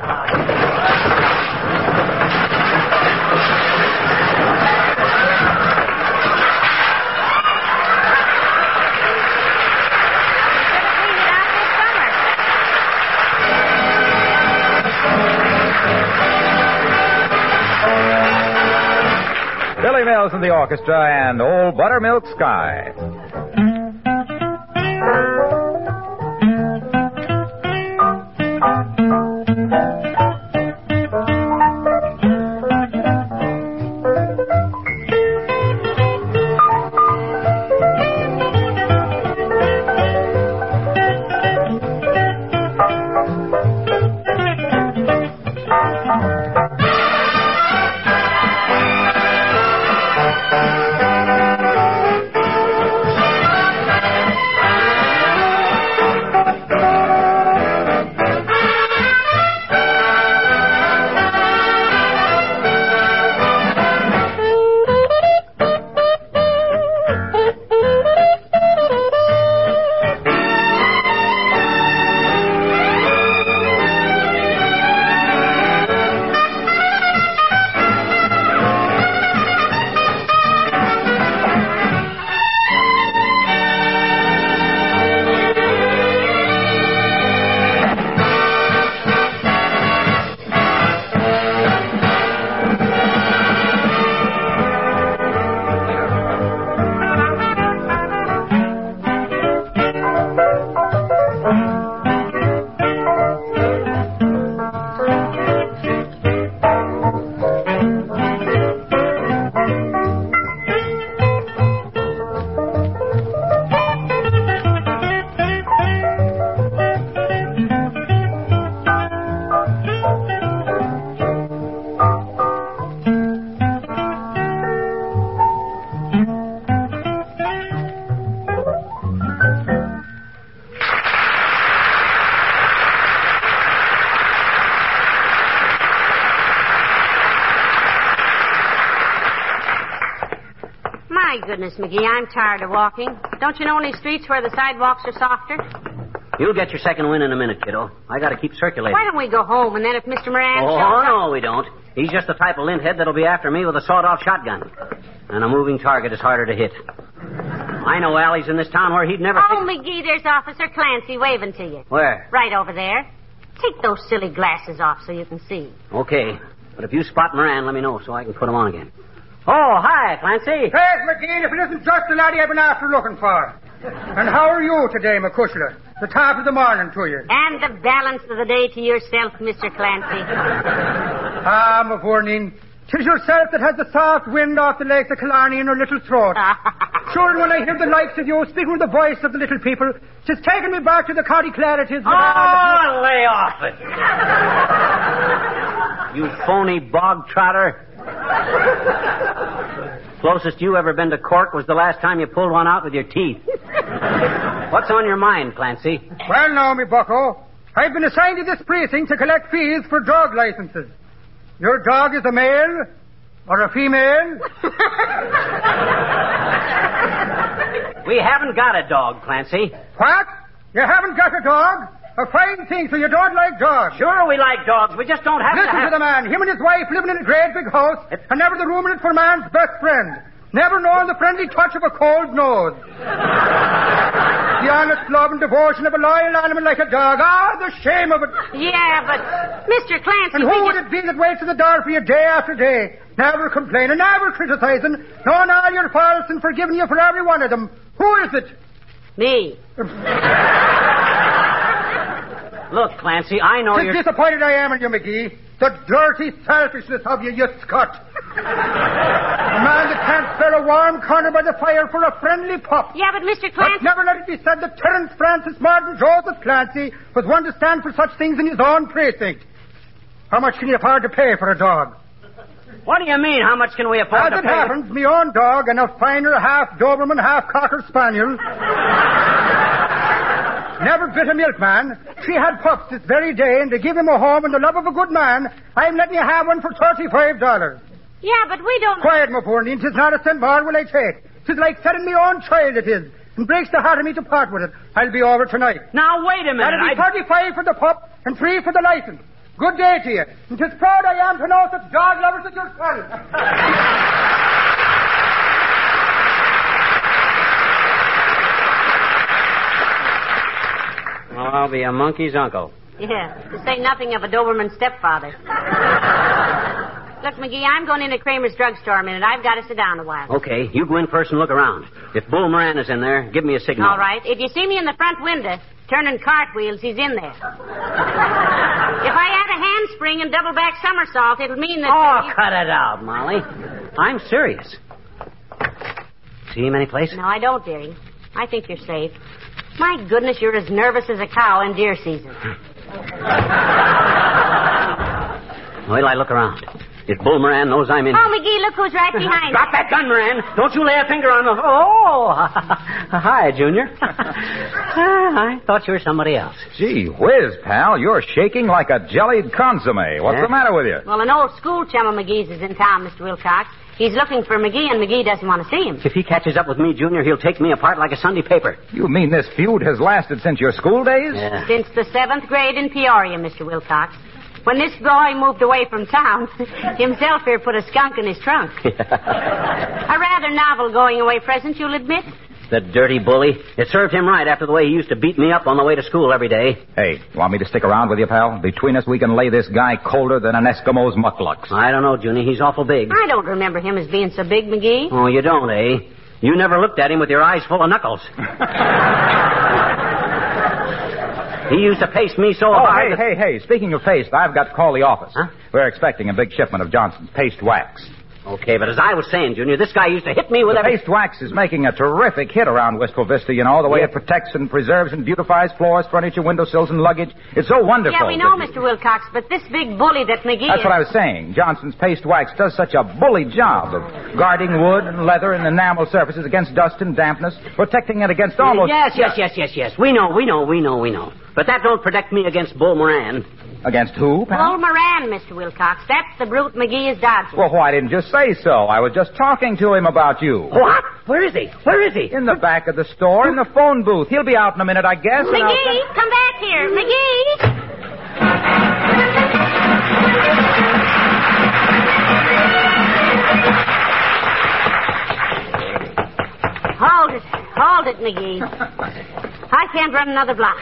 Mills 20.06 20.32
and 20.34 20.44
the 20.44 20.52
orchestra 20.52 21.30
and 21.30 21.42
Old 21.42 21.78
Buttermilk 21.78 22.26
Sky. 22.36 23.43
Goodness, 141.46 141.74
McGee, 141.76 142.06
I'm 142.06 142.26
tired 142.28 142.62
of 142.62 142.70
walking. 142.70 143.10
Don't 143.40 143.60
you 143.60 143.66
know 143.66 143.78
any 143.80 143.94
streets 143.94 144.28
where 144.28 144.42
the 144.42 144.52
sidewalks 144.56 145.04
are 145.06 145.14
softer? 145.14 145.58
You'll 146.40 146.54
get 146.54 146.72
your 146.72 146.80
second 146.80 147.10
win 147.10 147.22
in 147.22 147.32
a 147.32 147.36
minute, 147.36 147.62
kiddo. 147.64 147.92
I 148.10 148.20
gotta 148.20 148.38
keep 148.38 148.54
circulating. 148.56 148.94
Why 148.94 149.04
don't 149.06 149.18
we 149.18 149.30
go 149.30 149.44
home 149.44 149.76
and 149.76 149.86
then 149.86 149.96
if 149.96 150.04
Mr. 150.06 150.28
Moran 150.32 150.64
Oh, 150.66 150.78
shows 150.78 151.04
up... 151.04 151.06
no, 151.06 151.32
we 151.32 151.42
don't. 151.42 151.68
He's 151.96 152.10
just 152.10 152.26
the 152.28 152.34
type 152.34 152.58
of 152.58 152.66
linthead 152.66 152.98
that'll 152.98 153.14
be 153.14 153.26
after 153.26 153.52
me 153.52 153.66
with 153.66 153.76
a 153.76 153.82
sawed-off 153.82 154.22
shotgun. 154.24 154.72
And 155.30 155.44
a 155.44 155.48
moving 155.48 155.78
target 155.78 156.12
is 156.12 156.20
harder 156.20 156.46
to 156.48 156.56
hit. 156.56 156.72
I 157.86 158.00
know 158.00 158.18
alleys 158.18 158.48
in 158.50 158.58
this 158.58 158.70
town 158.70 158.94
where 158.94 159.06
he'd 159.06 159.20
never... 159.22 159.40
Oh, 159.40 159.66
McGee, 159.68 160.02
there's 160.04 160.24
Officer 160.26 160.68
Clancy 160.74 161.18
waving 161.18 161.54
to 161.54 161.64
you. 161.64 161.84
Where? 161.90 162.28
Right 162.32 162.54
over 162.54 162.74
there. 162.74 163.08
Take 163.62 163.82
those 163.84 164.00
silly 164.10 164.30
glasses 164.30 164.80
off 164.80 165.00
so 165.06 165.12
you 165.12 165.26
can 165.26 165.40
see. 165.48 165.72
Okay. 165.94 166.40
But 166.76 166.86
if 166.86 166.94
you 166.94 167.04
spot 167.04 167.36
Moran, 167.36 167.66
let 167.66 167.76
me 167.76 167.82
know 167.82 168.00
so 168.04 168.14
I 168.14 168.24
can 168.24 168.34
put 168.34 168.50
him 168.50 168.56
on 168.56 168.68
again. 168.74 168.92
Oh, 169.46 169.76
hi, 169.84 170.16
Clancy. 170.22 170.72
Yes, 170.72 170.98
McGee, 171.04 171.44
if 171.44 171.52
it 171.52 171.60
isn't 171.68 171.84
just 171.84 172.04
the 172.08 172.16
laddie 172.16 172.40
I've 172.40 172.48
been 172.48 172.58
after 172.58 172.88
looking 172.88 173.18
for. 173.18 173.60
And 173.84 174.30
how 174.32 174.48
are 174.48 174.64
you 174.64 174.88
today, 174.94 175.20
Macushla? 175.20 175.76
The 176.00 176.08
top 176.08 176.38
of 176.40 176.46
the 176.46 176.52
morning 176.54 176.92
to 176.96 177.06
you. 177.12 177.20
And 177.28 177.60
the 177.60 177.76
balance 177.84 178.24
of 178.32 178.38
the 178.40 178.46
day 178.48 178.70
to 178.72 178.80
yourself, 178.80 179.34
Mr. 179.44 179.68
Clancy. 179.76 180.24
Ah, 181.44 181.84
Mavourneen, 181.84 182.54
tis 182.88 183.06
yourself 183.06 183.52
that 183.52 183.60
has 183.60 183.76
the 183.76 183.92
soft 183.92 184.28
wind 184.32 184.58
off 184.58 184.80
the 184.80 184.86
lakes 184.86 185.12
of 185.12 185.20
Killarney 185.20 185.60
in 185.60 185.68
her 185.68 185.76
little 185.76 186.00
throat. 186.08 186.36
Sure, 187.14 187.30
and 187.30 187.38
when 187.42 187.52
I 187.52 187.64
hear 187.64 187.78
the 187.78 187.86
likes 187.92 188.18
of 188.18 188.26
you 188.26 188.44
speaking 188.50 188.72
with 188.72 188.80
the 188.80 188.88
voice 188.88 189.20
of 189.22 189.34
the 189.34 189.38
little 189.38 189.60
people, 189.60 189.92
tis 190.26 190.40
taking 190.42 190.72
me 190.72 190.80
back 190.80 191.06
to 191.06 191.14
the 191.14 191.22
county 191.22 191.52
clarities. 191.52 192.02
Oh, 192.02 193.02
lay 193.04 193.28
off 193.30 193.62
it. 193.62 193.76
you 196.18 196.26
phony 196.48 196.80
bog 196.80 197.28
trotter. 197.28 197.86
Closest 200.24 200.62
you 200.62 200.78
ever 200.78 200.94
been 200.94 201.10
to 201.10 201.18
court 201.18 201.54
was 201.54 201.66
the 201.68 201.74
last 201.74 202.00
time 202.00 202.22
you 202.22 202.28
pulled 202.28 202.50
one 202.50 202.66
out 202.66 202.86
with 202.86 202.94
your 202.94 203.04
teeth. 203.04 203.40
What's 203.46 204.90
on 204.90 205.06
your 205.06 205.18
mind, 205.18 205.54
Clancy? 205.54 206.00
Well, 206.30 206.54
now, 206.54 206.74
me 206.74 206.86
bucko, 206.86 207.44
I've 207.76 207.92
been 207.92 208.06
assigned 208.06 208.38
to 208.38 208.46
this 208.46 208.66
precinct 208.66 209.10
to 209.10 209.18
collect 209.18 209.52
fees 209.52 209.82
for 209.90 210.00
dog 210.00 210.34
licenses. 210.34 210.90
Your 211.60 211.84
dog 211.84 212.16
is 212.16 212.24
a 212.24 212.32
male 212.32 212.86
or 213.50 213.64
a 213.64 213.70
female? 213.74 214.40
We 218.06 218.20
haven't 218.20 218.56
got 218.56 218.76
a 218.76 218.88
dog, 218.90 219.24
Clancy. 219.24 219.72
What? 219.96 220.28
You 220.74 220.82
haven't 220.82 221.16
got 221.16 221.32
a 221.34 221.42
dog? 221.42 221.88
A 222.14 222.30
fine 222.30 222.62
thing, 222.70 222.88
so 222.94 222.96
you 222.96 223.10
don't 223.10 223.34
like 223.34 223.58
dogs. 223.58 223.98
Sure, 223.98 224.28
we 224.30 224.38
like 224.38 224.66
dogs. 224.70 224.94
We 224.96 225.06
just 225.06 225.24
don't 225.24 225.42
have 225.42 225.58
Listen 225.58 225.74
to 225.74 225.82
have... 225.82 225.90
to 225.90 225.96
the 225.98 226.04
man. 226.04 226.30
Him 226.30 226.42
and 226.46 226.50
his 226.54 226.62
wife 226.62 226.86
living 226.94 227.10
in 227.10 227.18
a 227.18 227.26
great 227.26 227.54
big 227.58 227.66
house, 227.74 228.06
and 228.14 228.38
never 228.38 228.54
the 228.58 228.70
room 228.70 228.86
in 228.86 228.94
it 228.94 229.02
for 229.02 229.10
a 229.10 229.18
man's 229.18 229.50
best 229.50 229.74
friend. 229.82 230.22
Never 230.54 230.78
knowing 230.80 231.10
the 231.10 231.18
friendly 231.18 231.50
touch 231.50 231.74
of 231.74 231.82
a 231.82 231.90
cold 231.90 232.38
nose. 232.38 232.78
the 233.02 234.70
honest 234.70 235.10
love 235.10 235.34
and 235.34 235.42
devotion 235.42 235.90
of 235.90 235.94
a 235.94 235.98
loyal 235.98 236.38
animal 236.38 236.62
like 236.62 236.78
a 236.78 236.86
dog. 236.86 237.18
Ah, 237.18 237.58
the 237.58 237.74
shame 237.82 238.14
of 238.14 238.22
it. 238.22 238.30
Yeah, 238.62 239.02
but 239.10 239.18
Mr. 239.66 239.98
Clancy, 240.06 240.38
And 240.38 240.46
who 240.46 240.54
would 240.70 240.78
just... 240.78 240.94
it 240.94 240.94
be 240.94 241.02
that 241.02 241.18
waits 241.18 241.42
at 241.42 241.50
the 241.50 241.58
door 241.58 241.82
for 241.82 241.90
you 241.90 242.06
day 242.06 242.30
after 242.30 242.54
day? 242.54 243.02
Never 243.18 243.50
complaining, 243.50 243.98
never 243.98 244.30
criticizing, 244.38 245.02
knowing 245.26 245.50
all 245.50 245.74
your 245.74 245.90
faults 245.90 246.30
and 246.30 246.38
forgiving 246.40 246.78
you 246.78 246.86
for 246.86 247.00
every 247.02 247.26
one 247.26 247.42
of 247.42 247.50
them. 247.50 247.74
Who 247.98 248.16
is 248.22 248.30
it? 248.38 248.46
Me. 249.18 249.58
Look, 252.74 252.98
Clancy, 252.98 253.38
I 253.40 253.62
know 253.62 253.78
you're... 253.78 253.94
disappointed 253.94 254.42
I 254.42 254.66
am 254.66 254.74
in 254.74 254.82
you, 254.82 254.90
McGee. 254.90 255.38
The 255.62 255.78
dirty 255.86 256.34
selfishness 256.44 257.06
of 257.06 257.22
you, 257.22 257.30
you 257.30 257.46
scut. 257.62 257.94
a 258.34 259.62
man 259.62 259.94
that 259.94 260.02
can't 260.10 260.26
spare 260.34 260.58
a 260.58 260.66
warm 260.66 261.00
corner 261.06 261.30
by 261.30 261.44
the 261.44 261.54
fire 261.62 261.88
for 261.94 262.02
a 262.02 262.20
friendly 262.20 262.58
pup. 262.58 262.98
Yeah, 262.98 263.14
but 263.14 263.22
Mr. 263.22 263.54
But 263.54 263.78
Clancy... 263.78 263.86
never 263.86 264.04
let 264.04 264.18
it 264.18 264.26
be 264.26 264.38
said 264.42 264.58
that 264.66 264.76
Terence 264.82 265.14
Francis 265.18 265.54
Martin 265.62 266.02
Joseph 266.02 266.42
Clancy 266.42 266.92
was 267.16 267.26
one 267.26 267.44
to 267.46 267.54
stand 267.58 267.84
for 267.84 267.94
such 267.94 268.10
things 268.18 268.40
in 268.40 268.50
his 268.50 268.58
own 268.60 268.88
precinct. 268.90 269.46
How 270.32 270.40
much 270.40 270.58
can 270.58 270.68
you 270.68 270.76
afford 270.76 271.04
to 271.04 271.10
pay 271.10 271.38
for 271.38 271.52
a 271.52 271.58
dog? 271.58 271.94
What 272.86 272.98
do 272.98 273.06
you 273.06 273.22
mean, 273.22 273.46
how 273.46 273.56
much 273.56 273.78
can 273.78 273.88
we 273.88 274.02
afford 274.02 274.34
As 274.34 274.42
to 274.42 274.44
it 274.44 274.50
pay? 274.50 274.50
happens, 274.50 274.90
me 274.90 275.06
own 275.06 275.32
dog 275.32 275.70
and 275.70 275.80
a 275.80 275.94
finer 276.00 276.34
half 276.40 276.74
Doberman, 276.82 277.22
half 277.22 277.48
Cocker 277.54 277.86
Spaniel. 277.88 278.34
Never 280.84 281.08
bit 281.10 281.28
a 281.30 281.34
milkman. 281.34 281.98
She 282.26 282.34
had 282.34 282.60
pups 282.62 282.92
this 282.92 283.02
very 283.08 283.34
day, 283.34 283.62
and 283.62 283.72
to 283.72 283.80
give 283.80 283.96
him 283.96 284.08
a 284.08 284.20
home 284.20 284.46
and 284.46 284.54
the 284.54 284.60
love 284.60 284.76
of 284.76 284.86
a 284.86 284.92
good 284.92 285.12
man, 285.12 285.48
I'm 285.76 285.96
letting 285.96 286.16
you 286.16 286.22
have 286.22 286.48
one 286.48 286.62
for 286.62 286.72
thirty-five 286.72 287.40
dollars. 287.40 287.80
Yeah, 288.22 288.48
but 288.48 288.60
we 288.64 288.80
don't... 288.80 289.02
Quiet, 289.02 289.30
my 289.32 289.42
poor 289.44 289.64
Neen. 289.64 289.80
Tis 289.80 289.94
not 289.96 290.14
a 290.14 290.24
cent 290.24 290.40
more 290.40 290.64
will 290.64 290.76
I 290.76 290.84
take. 290.84 291.24
Tis 291.46 291.58
like 291.58 291.82
selling 291.84 292.06
me 292.06 292.14
own 292.16 292.42
child 292.48 292.78
it 292.78 292.88
is. 292.88 293.12
And 293.36 293.48
breaks 293.48 293.70
the 293.72 293.82
heart 293.82 294.00
of 294.00 294.06
me 294.06 294.14
to 294.14 294.22
part 294.22 294.54
with 294.54 294.64
it. 294.64 294.72
I'll 294.96 295.12
be 295.12 295.22
over 295.22 295.46
tonight. 295.46 295.82
Now, 295.94 296.26
wait 296.26 296.48
a 296.48 296.54
minute. 296.54 296.72
That'll 296.72 296.88
be 296.88 296.96
I... 296.96 297.04
thirty-five 297.04 297.54
for 297.56 297.64
the 297.64 297.74
pup 297.74 298.10
and 298.26 298.38
three 298.38 298.62
for 298.64 298.72
the 298.72 298.82
license. 298.84 299.20
Good 299.58 299.78
day 299.78 299.98
to 300.04 300.10
you. 300.10 300.24
And 300.50 300.58
tis 300.58 300.74
proud 300.80 301.06
I 301.06 301.30
am 301.30 301.38
to 301.38 301.48
know 301.48 301.68
such 301.70 301.92
dog 301.92 302.22
lovers 302.22 302.46
as 302.48 302.54
your 302.56 302.68
yourself. 302.68 304.50
Oh, 311.44 311.48
I'll 311.48 311.70
be 311.72 311.84
a 311.84 311.92
monkey's 311.92 312.36
uncle. 312.36 312.72
Yeah, 313.00 313.34
to 313.52 313.62
say 313.66 313.80
nothing 313.82 314.16
of 314.16 314.24
a 314.24 314.28
Doberman 314.30 314.74
stepfather. 314.76 315.36
Look, 317.24 317.36
McGee, 317.36 317.64
I'm 317.66 317.86
going 317.86 318.02
into 318.02 318.18
Kramer's 318.18 318.56
drugstore 318.56 319.00
a 319.00 319.04
minute. 319.04 319.24
I've 319.24 319.44
got 319.44 319.56
to 319.56 319.68
sit 319.68 319.76
down 319.76 320.00
a 320.00 320.04
while. 320.04 320.32
Okay, 320.38 320.70
you 320.74 320.86
go 320.86 320.98
in 320.98 321.08
first 321.08 321.32
and 321.32 321.40
look 321.40 321.50
around. 321.50 321.86
If 322.16 322.28
Bull 322.30 322.50
Moran 322.50 322.78
is 322.78 322.90
in 322.90 323.02
there, 323.02 323.30
give 323.34 323.44
me 323.44 323.56
a 323.56 323.60
signal. 323.60 323.90
All 323.90 323.98
right. 323.98 324.22
If 324.24 324.40
you 324.40 324.48
see 324.50 324.66
me 324.68 324.78
in 324.78 324.86
the 324.86 324.94
front 324.96 325.22
window 325.22 325.58
turning 325.90 326.20
cartwheels, 326.24 326.80
he's 326.82 326.98
in 326.98 327.16
there. 327.16 327.32
if 327.32 327.44
I 329.16 329.28
add 329.36 329.50
a 329.52 329.60
handspring 329.60 330.22
and 330.22 330.32
double 330.32 330.54
back 330.54 330.76
somersault, 330.82 331.42
it'll 331.42 331.58
mean 331.58 331.82
that. 331.82 331.92
Oh, 331.92 332.32
cut 332.36 332.54
it 332.54 332.70
out, 332.70 333.04
Molly. 333.04 333.42
I'm 333.98 334.20
serious. 334.30 334.78
See 336.54 336.62
him 336.62 336.76
any 336.76 336.86
place? 336.86 337.14
No, 337.16 337.24
I 337.24 337.40
don't, 337.40 337.66
dearie. 337.66 337.96
I 338.36 338.48
think 338.48 338.70
you're 338.70 338.78
safe. 338.78 339.12
My 339.80 340.06
goodness, 340.08 340.38
you're 340.40 340.56
as 340.56 340.70
nervous 340.70 341.06
as 341.10 341.20
a 341.20 341.28
cow 341.28 341.62
in 341.66 341.76
deer 341.76 341.96
season. 341.96 342.36
Wait 345.94 346.00
till 346.02 346.08
I 346.10 346.16
look 346.16 346.32
around. 346.32 346.66
If 347.06 347.20
Bull 347.20 347.38
Moran 347.38 347.70
knows 347.70 347.90
I'm 347.90 348.08
in. 348.08 348.16
Oh, 348.16 348.32
McGee, 348.32 348.60
look 348.64 348.76
who's 348.76 348.94
right 348.94 349.12
behind 349.18 349.52
Drop 349.52 349.72
that 349.74 349.90
gun, 349.90 350.08
Moran. 350.08 350.42
Don't 350.56 350.74
you 350.74 350.86
lay 350.86 350.96
a 350.96 351.06
finger 351.08 351.30
on 351.30 351.44
the. 351.44 351.52
Oh, 351.62 352.32
hi, 353.20 353.52
Junior. 353.52 353.92
I 354.02 355.60
thought 355.68 355.86
you 355.88 355.94
were 355.94 356.00
somebody 356.00 356.36
else. 356.36 356.56
Gee 356.78 357.08
whiz, 357.08 357.56
pal, 357.64 357.98
you're 358.00 358.22
shaking 358.36 358.68
like 358.68 358.90
a 358.90 359.06
jellied 359.12 359.52
consomme. 359.54 360.24
What's 360.24 360.38
Yeah? 360.38 360.42
the 360.44 360.50
matter 360.50 360.74
with 360.74 360.86
you? 360.86 361.00
Well, 361.06 361.20
an 361.22 361.30
old 361.30 361.52
school 361.58 361.86
chum 361.86 362.08
of 362.08 362.16
McGee's 362.16 362.50
is 362.50 362.62
in 362.62 362.76
town, 362.76 363.06
Mr. 363.06 363.22
Wilcox. 363.22 363.70
He's 363.98 364.14
looking 364.14 364.44
for 364.44 364.58
McGee, 364.58 364.90
and 364.90 364.98
McGee 365.04 365.24
doesn't 365.24 365.48
want 365.48 365.62
to 365.62 365.70
see 365.70 365.84
him. 365.84 366.00
If 366.04 366.14
he 366.14 366.24
catches 366.24 366.58
up 366.58 366.68
with 366.68 366.80
me, 366.80 366.94
Junior, 366.96 367.22
he'll 367.24 367.38
take 367.38 367.62
me 367.62 367.74
apart 367.74 368.00
like 368.00 368.12
a 368.12 368.18
Sunday 368.18 368.42
paper. 368.42 368.78
You 368.92 369.08
mean 369.08 369.30
this 369.30 369.46
feud 369.56 369.84
has 369.84 370.00
lasted 370.00 370.42
since 370.42 370.60
your 370.60 370.72
school 370.72 371.04
days? 371.04 371.34
Yeah. 371.36 371.68
Since 371.68 371.88
the 371.94 372.06
seventh 372.12 372.48
grade 372.48 372.76
in 372.76 372.90
Peoria, 372.90 373.38
Mr. 373.38 373.66
Wilcox. 373.66 374.16
When 374.64 374.80
this 374.80 374.94
boy 375.02 375.34
moved 375.36 375.62
away 375.62 375.86
from 375.90 376.06
town, 376.06 376.48
himself 376.98 377.42
here 377.44 377.60
put 377.60 377.76
a 377.76 377.84
skunk 377.90 378.18
in 378.18 378.26
his 378.28 378.40
trunk. 378.40 378.72
A 378.86 380.18
rather 380.20 380.52
novel 380.52 380.92
going 380.92 381.20
away 381.20 381.40
present, 381.40 381.78
you'll 381.78 381.94
admit. 381.94 382.24
The 382.72 382.80
dirty 382.80 383.20
bully. 383.20 383.58
It 383.78 383.90
served 383.90 384.14
him 384.14 384.26
right 384.26 384.48
after 384.48 384.66
the 384.66 384.72
way 384.72 384.86
he 384.86 384.92
used 384.92 385.10
to 385.10 385.16
beat 385.16 385.38
me 385.38 385.52
up 385.52 385.68
on 385.68 385.78
the 385.78 385.84
way 385.84 385.96
to 385.96 386.02
school 386.04 386.32
every 386.34 386.48
day. 386.48 386.78
Hey, 386.96 387.20
you 387.34 387.40
want 387.40 387.52
me 387.52 387.60
to 387.60 387.66
stick 387.66 387.84
around 387.84 388.10
with 388.10 388.20
you, 388.20 388.26
pal? 388.26 388.60
Between 388.62 388.96
us, 388.96 389.06
we 389.06 389.20
can 389.20 389.36
lay 389.36 389.50
this 389.50 389.68
guy 389.68 389.98
colder 389.98 390.40
than 390.40 390.56
an 390.56 390.64
Eskimo's 390.64 391.16
mukluks. 391.16 391.72
I 391.72 391.92
don't 391.92 392.02
know, 392.02 392.16
Junie. 392.16 392.46
He's 392.46 392.62
awful 392.62 392.86
big. 392.86 393.10
I 393.12 393.28
don't 393.28 393.46
remember 393.46 393.80
him 393.80 393.98
as 393.98 394.08
being 394.08 394.32
so 394.36 394.44
big, 394.44 394.66
McGee. 394.66 395.10
Oh, 395.12 395.28
you 395.28 395.42
don't, 395.42 395.70
eh? 395.70 395.98
You 396.42 396.56
never 396.56 396.80
looked 396.80 397.00
at 397.00 397.12
him 397.12 397.20
with 397.20 397.30
your 397.30 397.44
eyes 397.44 397.64
full 397.68 397.82
of 397.84 397.90
knuckles. 397.90 398.22
he 401.76 401.82
used 401.84 402.00
to 402.00 402.08
pace 402.08 402.38
me 402.38 402.54
so 402.54 402.68
Oh, 402.68 402.74
hard. 402.86 403.18
hey, 403.18 403.36
hey, 403.36 403.60
hey. 403.60 403.60
Speaking 403.66 403.94
of 403.94 404.02
paste, 404.02 404.30
I've 404.34 404.54
got 404.54 404.66
to 404.66 404.74
call 404.74 404.94
the 404.94 405.02
office. 405.04 405.34
Huh? 405.36 405.48
We're 405.74 405.88
expecting 405.88 406.30
a 406.30 406.34
big 406.34 406.52
shipment 406.52 406.84
of 406.84 406.92
Johnson's 406.92 407.30
paste 407.36 407.62
wax. 407.62 408.08
Okay, 408.46 408.76
but 408.78 408.90
as 408.90 409.00
I 409.00 409.14
was 409.16 409.24
saying, 409.32 409.56
Junior, 409.56 409.78
this 409.78 409.94
guy 409.94 410.08
used 410.08 410.26
to 410.26 410.34
hit 410.34 410.52
me 410.52 410.66
with 410.66 410.76
The 410.76 410.80
every... 410.84 410.98
paste 410.98 411.08
wax 411.08 411.42
is 411.42 411.54
making 411.54 411.86
a 411.86 411.94
terrific 411.94 412.52
hit 412.52 412.68
around 412.68 413.00
Wistful 413.00 413.24
Vista, 413.24 413.54
you 413.54 413.64
know, 413.64 413.82
the 413.82 413.88
way 413.88 414.00
Yeah. 414.00 414.12
it 414.12 414.12
protects 414.12 414.52
and 414.54 414.70
preserves 414.70 415.14
and 415.14 415.24
beautifies 415.24 415.72
floors, 415.78 416.06
furniture, 416.12 416.42
windowsills, 416.42 416.90
and 416.90 417.00
luggage. 417.00 417.30
It's 417.56 417.70
so 417.70 417.82
wonderful. 417.82 418.20
Yeah, 418.20 418.28
we 418.28 418.36
know, 418.36 418.58
that- 418.60 418.68
Mr. 418.72 418.84
Wilcox, 418.84 419.24
but 419.32 419.48
this 419.48 419.64
big 419.72 419.98
bully 419.98 420.26
that 420.28 420.44
McGee 420.44 420.68
That's 420.68 420.80
is... 420.80 420.86
what 420.86 420.92
I 420.92 421.00
was 421.00 421.08
saying. 421.14 421.54
Johnson's 421.56 421.96
paste 421.96 422.26
wax 422.26 422.52
does 422.58 422.76
such 422.76 422.94
a 422.96 423.04
bully 423.06 423.46
job 423.46 423.96
of 423.96 424.04
guarding 424.38 424.76
wood 424.76 425.06
and 425.08 425.26
leather 425.26 425.54
and 425.54 425.66
enamel 425.66 426.06
surfaces 426.12 426.46
against 426.46 426.76
dust 426.76 427.00
and 427.00 427.16
dampness, 427.16 427.56
protecting 427.78 428.24
it 428.24 428.30
against 428.30 428.60
all 428.60 428.68
almost... 428.76 428.90
Yes, 428.90 429.14
yes, 429.16 429.32
yes, 429.38 429.52
yes, 429.56 429.72
yes. 429.74 429.92
We 429.98 430.12
know, 430.12 430.32
we 430.36 430.46
know, 430.46 430.66
we 430.66 430.82
know, 430.82 430.98
we 430.98 431.12
know. 431.12 431.32
But 431.56 431.68
that 431.68 431.80
don't 431.82 432.04
protect 432.04 432.34
me 432.34 432.44
against 432.46 432.78
Bull 432.78 432.96
Moran. 432.96 433.46
Against 433.86 434.14
who, 434.14 434.46
pal? 434.48 434.72
Bull 434.72 434.78
Moran, 434.80 435.30
Mr. 435.30 435.56
Wilcox. 435.56 436.02
That's 436.08 436.28
the 436.40 436.46
brute 436.46 436.74
McGee 436.74 437.14
is 437.14 437.20
dodging. 437.22 437.60
Well, 437.60 437.70
why 437.74 437.92
didn't 437.92 438.12
you 438.12 438.22
say 438.22 438.54
so? 438.64 438.70
I 438.88 439.00
was 439.02 439.12
just 439.14 439.32
talking 439.36 439.76
to 439.78 439.94
him 439.94 440.06
about 440.06 440.42
you. 440.42 440.62
What? 440.72 441.04
Where 441.26 441.44
is 441.44 441.54
he? 441.54 441.68
Where 441.84 442.02
is 442.08 442.14
he? 442.14 442.34
In 442.34 442.46
the 442.46 442.56
back 442.56 442.88
of 442.88 442.96
the 442.96 443.04
store, 443.16 443.50
in 443.50 443.56
the 443.58 443.66
phone 443.74 444.04
booth. 444.04 444.30
He'll 444.30 444.46
be 444.46 444.56
out 444.56 444.76
in 444.76 444.82
a 444.82 444.86
minute, 444.86 445.04
I 445.06 445.16
guess. 445.16 445.46
and 445.46 445.56
I'll 445.64 445.76
McGee, 445.76 446.16
come 446.16 446.30
back 446.30 446.60
here. 446.62 446.90
McGee! 446.92 448.54
Hold 457.00 457.32
it. 457.34 457.44
Hold 457.76 458.08
it, 458.08 458.18
McGee. 458.18 458.62
I 459.72 459.88
can't 459.92 460.14
run 460.14 460.30
another 460.30 460.54
block. 460.54 460.78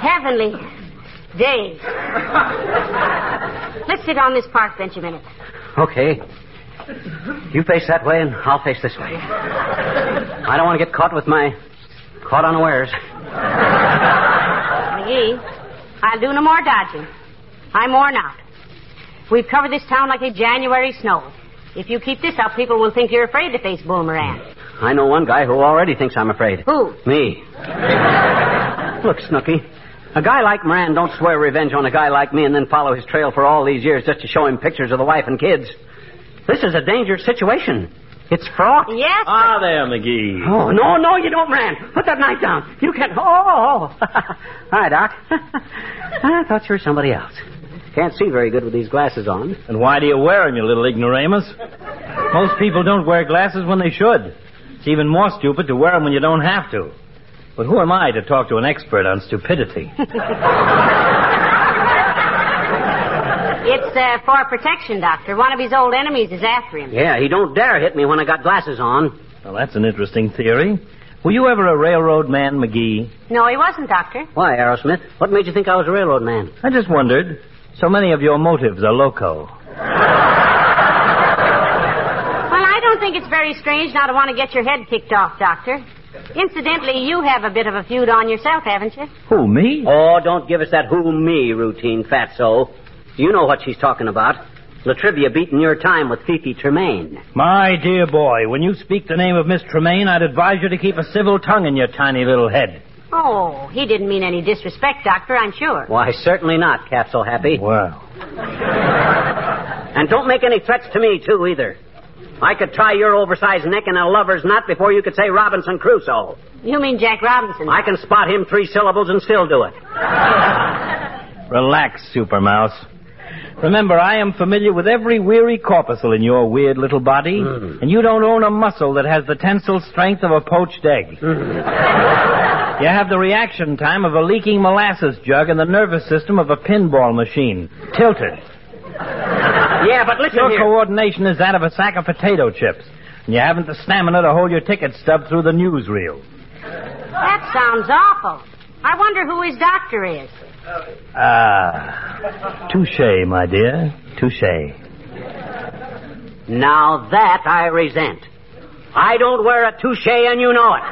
Heavenly 0.00 0.52
days. 1.38 1.80
Let's 3.88 4.04
sit 4.04 4.18
on 4.18 4.34
this 4.34 4.46
park 4.52 4.78
bench 4.78 4.96
a 4.96 5.00
minute. 5.00 5.22
Okay. 5.78 6.20
You 7.52 7.62
face 7.62 7.84
that 7.88 8.04
way, 8.04 8.20
and 8.20 8.34
I'll 8.34 8.62
face 8.64 8.78
this 8.82 8.96
way. 8.98 9.14
I 9.14 10.56
don't 10.56 10.66
want 10.66 10.78
to 10.80 10.84
get 10.84 10.94
caught 10.94 11.14
with 11.14 11.26
my 11.26 11.54
caught 12.26 12.44
unawares. 12.44 12.88
McGee, 15.00 15.38
I'll 16.02 16.20
do 16.20 16.32
no 16.32 16.42
more 16.42 16.60
dodging. 16.62 17.06
I'm 17.74 17.92
worn 17.92 18.16
out. 18.16 18.36
We've 19.30 19.46
covered 19.48 19.70
this 19.70 19.82
town 19.88 20.08
like 20.08 20.22
a 20.22 20.32
January 20.32 20.92
snow. 21.00 21.32
If 21.76 21.88
you 21.88 22.00
keep 22.00 22.20
this 22.20 22.34
up, 22.44 22.56
people 22.56 22.80
will 22.80 22.92
think 22.92 23.12
you're 23.12 23.24
afraid 23.24 23.52
to 23.52 23.58
face 23.60 23.80
Bull 23.82 24.02
Moran. 24.02 24.40
I 24.80 24.92
know 24.92 25.06
one 25.06 25.24
guy 25.24 25.44
who 25.44 25.52
already 25.52 25.94
thinks 25.94 26.16
I'm 26.16 26.30
afraid. 26.30 26.60
Who? 26.66 26.94
Me. 27.06 27.44
Look, 29.04 29.20
Snooky. 29.28 29.62
A 30.14 30.22
guy 30.22 30.42
like 30.42 30.64
Moran 30.64 30.94
don't 30.94 31.12
swear 31.18 31.38
revenge 31.38 31.72
on 31.72 31.86
a 31.86 31.90
guy 31.90 32.08
like 32.08 32.32
me 32.34 32.44
and 32.44 32.54
then 32.54 32.66
follow 32.66 32.94
his 32.94 33.04
trail 33.04 33.30
for 33.32 33.46
all 33.46 33.64
these 33.64 33.84
years 33.84 34.04
just 34.04 34.20
to 34.20 34.26
show 34.26 34.46
him 34.46 34.58
pictures 34.58 34.90
of 34.90 34.98
the 34.98 35.04
wife 35.04 35.24
and 35.28 35.38
kids. 35.38 35.66
This 36.48 36.62
is 36.64 36.74
a 36.74 36.80
dangerous 36.80 37.24
situation. 37.24 37.94
It's 38.30 38.46
fraught. 38.56 38.86
Yes? 38.90 39.24
Ah, 39.26 39.58
there, 39.60 39.86
McGee. 39.86 40.46
Oh, 40.46 40.70
no, 40.70 40.96
no, 40.96 41.16
you 41.16 41.30
don't, 41.30 41.48
Moran. 41.48 41.92
Put 41.94 42.06
that 42.06 42.18
knife 42.18 42.40
down. 42.40 42.76
You 42.80 42.92
can't. 42.92 43.12
Oh, 43.16 43.22
oh, 43.24 43.96
oh. 44.00 44.06
Hi, 44.70 44.88
Doc. 44.88 45.12
I 45.30 46.44
thought 46.48 46.62
you 46.68 46.74
were 46.74 46.78
somebody 46.78 47.12
else. 47.12 47.32
Can't 47.94 48.14
see 48.14 48.28
very 48.30 48.50
good 48.50 48.62
with 48.64 48.72
these 48.72 48.88
glasses 48.88 49.26
on. 49.26 49.56
And 49.68 49.80
why 49.80 49.98
do 49.98 50.06
you 50.06 50.16
wear 50.16 50.46
'em, 50.46 50.54
you 50.54 50.64
little 50.64 50.84
ignoramus? 50.86 51.44
Most 52.32 52.56
people 52.60 52.84
don't 52.84 53.04
wear 53.04 53.24
glasses 53.24 53.64
when 53.64 53.80
they 53.80 53.90
should. 53.90 54.34
It's 54.78 54.86
even 54.86 55.08
more 55.08 55.30
stupid 55.38 55.66
to 55.66 55.74
wear 55.74 55.94
'em 55.94 56.04
when 56.04 56.12
you 56.12 56.20
don't 56.20 56.40
have 56.42 56.70
to. 56.70 56.92
But 57.60 57.66
who 57.66 57.78
am 57.78 57.92
I 57.92 58.10
to 58.12 58.22
talk 58.22 58.48
to 58.48 58.56
an 58.56 58.64
expert 58.64 59.04
on 59.04 59.20
stupidity? 59.20 59.92
It's 63.62 63.94
uh, 63.94 64.18
for 64.24 64.42
protection, 64.48 65.00
Doctor. 65.00 65.36
One 65.36 65.52
of 65.52 65.60
his 65.60 65.72
old 65.72 65.92
enemies 65.92 66.32
is 66.32 66.42
after 66.42 66.78
him. 66.78 66.90
Yeah, 66.92 67.20
he 67.20 67.28
don't 67.28 67.54
dare 67.54 67.78
hit 67.78 67.94
me 67.94 68.06
when 68.06 68.18
I 68.18 68.24
got 68.24 68.42
glasses 68.42 68.80
on. 68.80 69.20
well, 69.44 69.52
that's 69.52 69.76
an 69.76 69.84
interesting 69.84 70.30
theory. 70.30 70.80
Were 71.22 71.30
you 71.30 71.46
ever 71.46 71.68
a 71.68 71.76
railroad 71.76 72.30
man, 72.30 72.54
McGee? 72.54 73.10
No, 73.30 73.46
he 73.46 73.58
wasn't, 73.58 73.88
Doctor. 73.90 74.24
Why, 74.32 74.56
Arrowsmith? 74.56 75.02
What 75.18 75.30
made 75.30 75.46
you 75.46 75.52
think 75.52 75.68
I 75.68 75.76
was 75.76 75.86
a 75.86 75.92
railroad 75.92 76.22
man? 76.22 76.50
I 76.64 76.70
just 76.70 76.88
wondered. 76.90 77.42
So 77.76 77.90
many 77.90 78.12
of 78.12 78.22
your 78.22 78.38
motives 78.38 78.82
are 78.82 78.92
loco. 78.92 79.44
Well, 79.44 79.52
I 82.64 82.80
don't 82.82 82.98
think 82.98 83.16
it's 83.16 83.28
very 83.28 83.52
strange 83.54 83.92
now 83.92 84.06
to 84.06 84.14
want 84.14 84.30
to 84.30 84.34
get 84.36 84.54
your 84.54 84.64
head 84.64 84.88
kicked 84.88 85.12
off, 85.12 85.38
Doctor. 85.38 85.84
Incidentally, 86.34 87.04
you 87.06 87.20
have 87.22 87.44
a 87.44 87.50
bit 87.50 87.66
of 87.66 87.74
a 87.74 87.82
feud 87.84 88.08
on 88.08 88.28
yourself, 88.28 88.62
haven't 88.64 88.96
you? 88.96 89.06
Who, 89.28 89.48
me? 89.48 89.84
Oh, 89.86 90.18
don't 90.22 90.48
give 90.48 90.60
us 90.60 90.68
that 90.70 90.86
who 90.86 91.12
me 91.12 91.52
routine, 91.52 92.04
fatso. 92.04 92.72
You 93.16 93.32
know 93.32 93.44
what 93.46 93.60
she's 93.64 93.76
talking 93.78 94.08
about. 94.08 94.36
La 94.86 94.94
Trivia 94.94 95.28
beating 95.28 95.60
your 95.60 95.74
time 95.76 96.08
with 96.08 96.20
Fifi 96.26 96.54
Tremaine. 96.54 97.20
My 97.34 97.76
dear 97.82 98.06
boy, 98.06 98.48
when 98.48 98.62
you 98.62 98.74
speak 98.74 99.06
the 99.08 99.16
name 99.16 99.36
of 99.36 99.46
Miss 99.46 99.62
Tremaine, 99.70 100.08
I'd 100.08 100.22
advise 100.22 100.56
you 100.62 100.68
to 100.70 100.78
keep 100.78 100.96
a 100.96 101.04
civil 101.12 101.38
tongue 101.38 101.66
in 101.66 101.76
your 101.76 101.88
tiny 101.88 102.24
little 102.24 102.48
head. 102.48 102.82
Oh, 103.12 103.68
he 103.72 103.86
didn't 103.86 104.08
mean 104.08 104.22
any 104.22 104.40
disrespect, 104.40 105.04
Doctor, 105.04 105.36
I'm 105.36 105.52
sure. 105.52 105.84
Why, 105.88 106.12
certainly 106.12 106.56
not, 106.56 106.88
Capsule 106.88 107.24
Happy. 107.24 107.58
Well, 107.60 108.00
And 109.94 110.08
don't 110.08 110.28
make 110.28 110.44
any 110.44 110.60
threats 110.60 110.86
to 110.92 111.00
me, 111.00 111.20
too, 111.26 111.44
either. 111.46 111.76
I 112.42 112.54
could 112.54 112.72
tie 112.74 112.94
your 112.94 113.14
oversized 113.14 113.66
neck 113.66 113.84
in 113.86 113.96
a 113.96 114.08
lover's 114.08 114.44
knot 114.44 114.64
before 114.66 114.92
you 114.92 115.02
could 115.02 115.14
say 115.14 115.28
Robinson 115.28 115.78
Crusoe. 115.78 116.38
You 116.62 116.80
mean 116.80 116.98
Jack 116.98 117.22
Robinson? 117.22 117.68
I 117.68 117.82
can 117.82 117.96
spot 117.98 118.28
him 118.30 118.44
three 118.44 118.66
syllables 118.66 119.10
and 119.10 119.20
still 119.22 119.46
do 119.46 119.64
it. 119.64 119.74
relax, 121.50 122.02
Super 122.12 122.40
Mouse. 122.40 122.72
Remember, 123.62 123.98
I 123.98 124.18
am 124.18 124.32
familiar 124.32 124.72
with 124.72 124.86
every 124.88 125.20
weary 125.20 125.58
corpuscle 125.58 126.12
in 126.12 126.22
your 126.22 126.48
weird 126.48 126.78
little 126.78 127.00
body, 127.00 127.40
hmm. 127.42 127.78
and 127.82 127.90
you 127.90 128.00
don't 128.00 128.24
own 128.24 128.42
a 128.42 128.50
muscle 128.50 128.94
that 128.94 129.04
has 129.04 129.26
the 129.26 129.34
tensile 129.34 129.80
strength 129.90 130.22
of 130.22 130.30
a 130.30 130.40
poached 130.40 130.84
egg. 130.84 131.18
Hmm. 131.18 132.82
you 132.82 132.88
have 132.88 133.10
the 133.10 133.18
reaction 133.18 133.76
time 133.76 134.06
of 134.06 134.14
a 134.14 134.22
leaking 134.22 134.62
molasses 134.62 135.16
jug 135.24 135.50
and 135.50 135.60
the 135.60 135.66
nervous 135.66 136.08
system 136.08 136.38
of 136.38 136.48
a 136.48 136.56
pinball 136.56 137.14
machine. 137.14 137.68
Tilted. 137.94 138.38
Yeah, 138.98 140.04
but 140.06 140.18
listen 140.20 140.38
Your 140.38 140.50
here. 140.50 140.58
coordination 140.60 141.26
is 141.26 141.38
that 141.38 141.54
of 141.54 141.62
a 141.62 141.70
sack 141.70 141.96
of 141.96 142.04
potato 142.04 142.50
chips, 142.50 142.84
and 143.26 143.34
you 143.34 143.40
haven't 143.40 143.66
the 143.66 143.74
stamina 143.84 144.22
to 144.22 144.32
hold 144.32 144.50
your 144.50 144.60
ticket 144.60 144.94
stub 145.02 145.28
through 145.28 145.42
the 145.42 145.52
newsreel. 145.52 146.22
That 146.62 147.50
sounds 147.52 147.88
awful. 147.90 148.42
I 148.82 148.96
wonder 148.98 149.26
who 149.26 149.42
his 149.42 149.56
doctor 149.58 150.04
is. 150.04 150.28
Ah, 151.16 152.68
touche, 152.72 153.26
my 153.26 153.46
dear, 153.46 153.92
touche. 154.18 154.42
Now 156.48 157.08
that 157.10 157.42
I 157.46 157.66
resent. 157.66 158.20
I 158.94 159.16
don't 159.18 159.44
wear 159.44 159.66
a 159.68 159.72
touche, 159.80 160.06
and 160.06 160.40
you 160.40 160.52
know 160.52 160.74
it. 160.74 160.82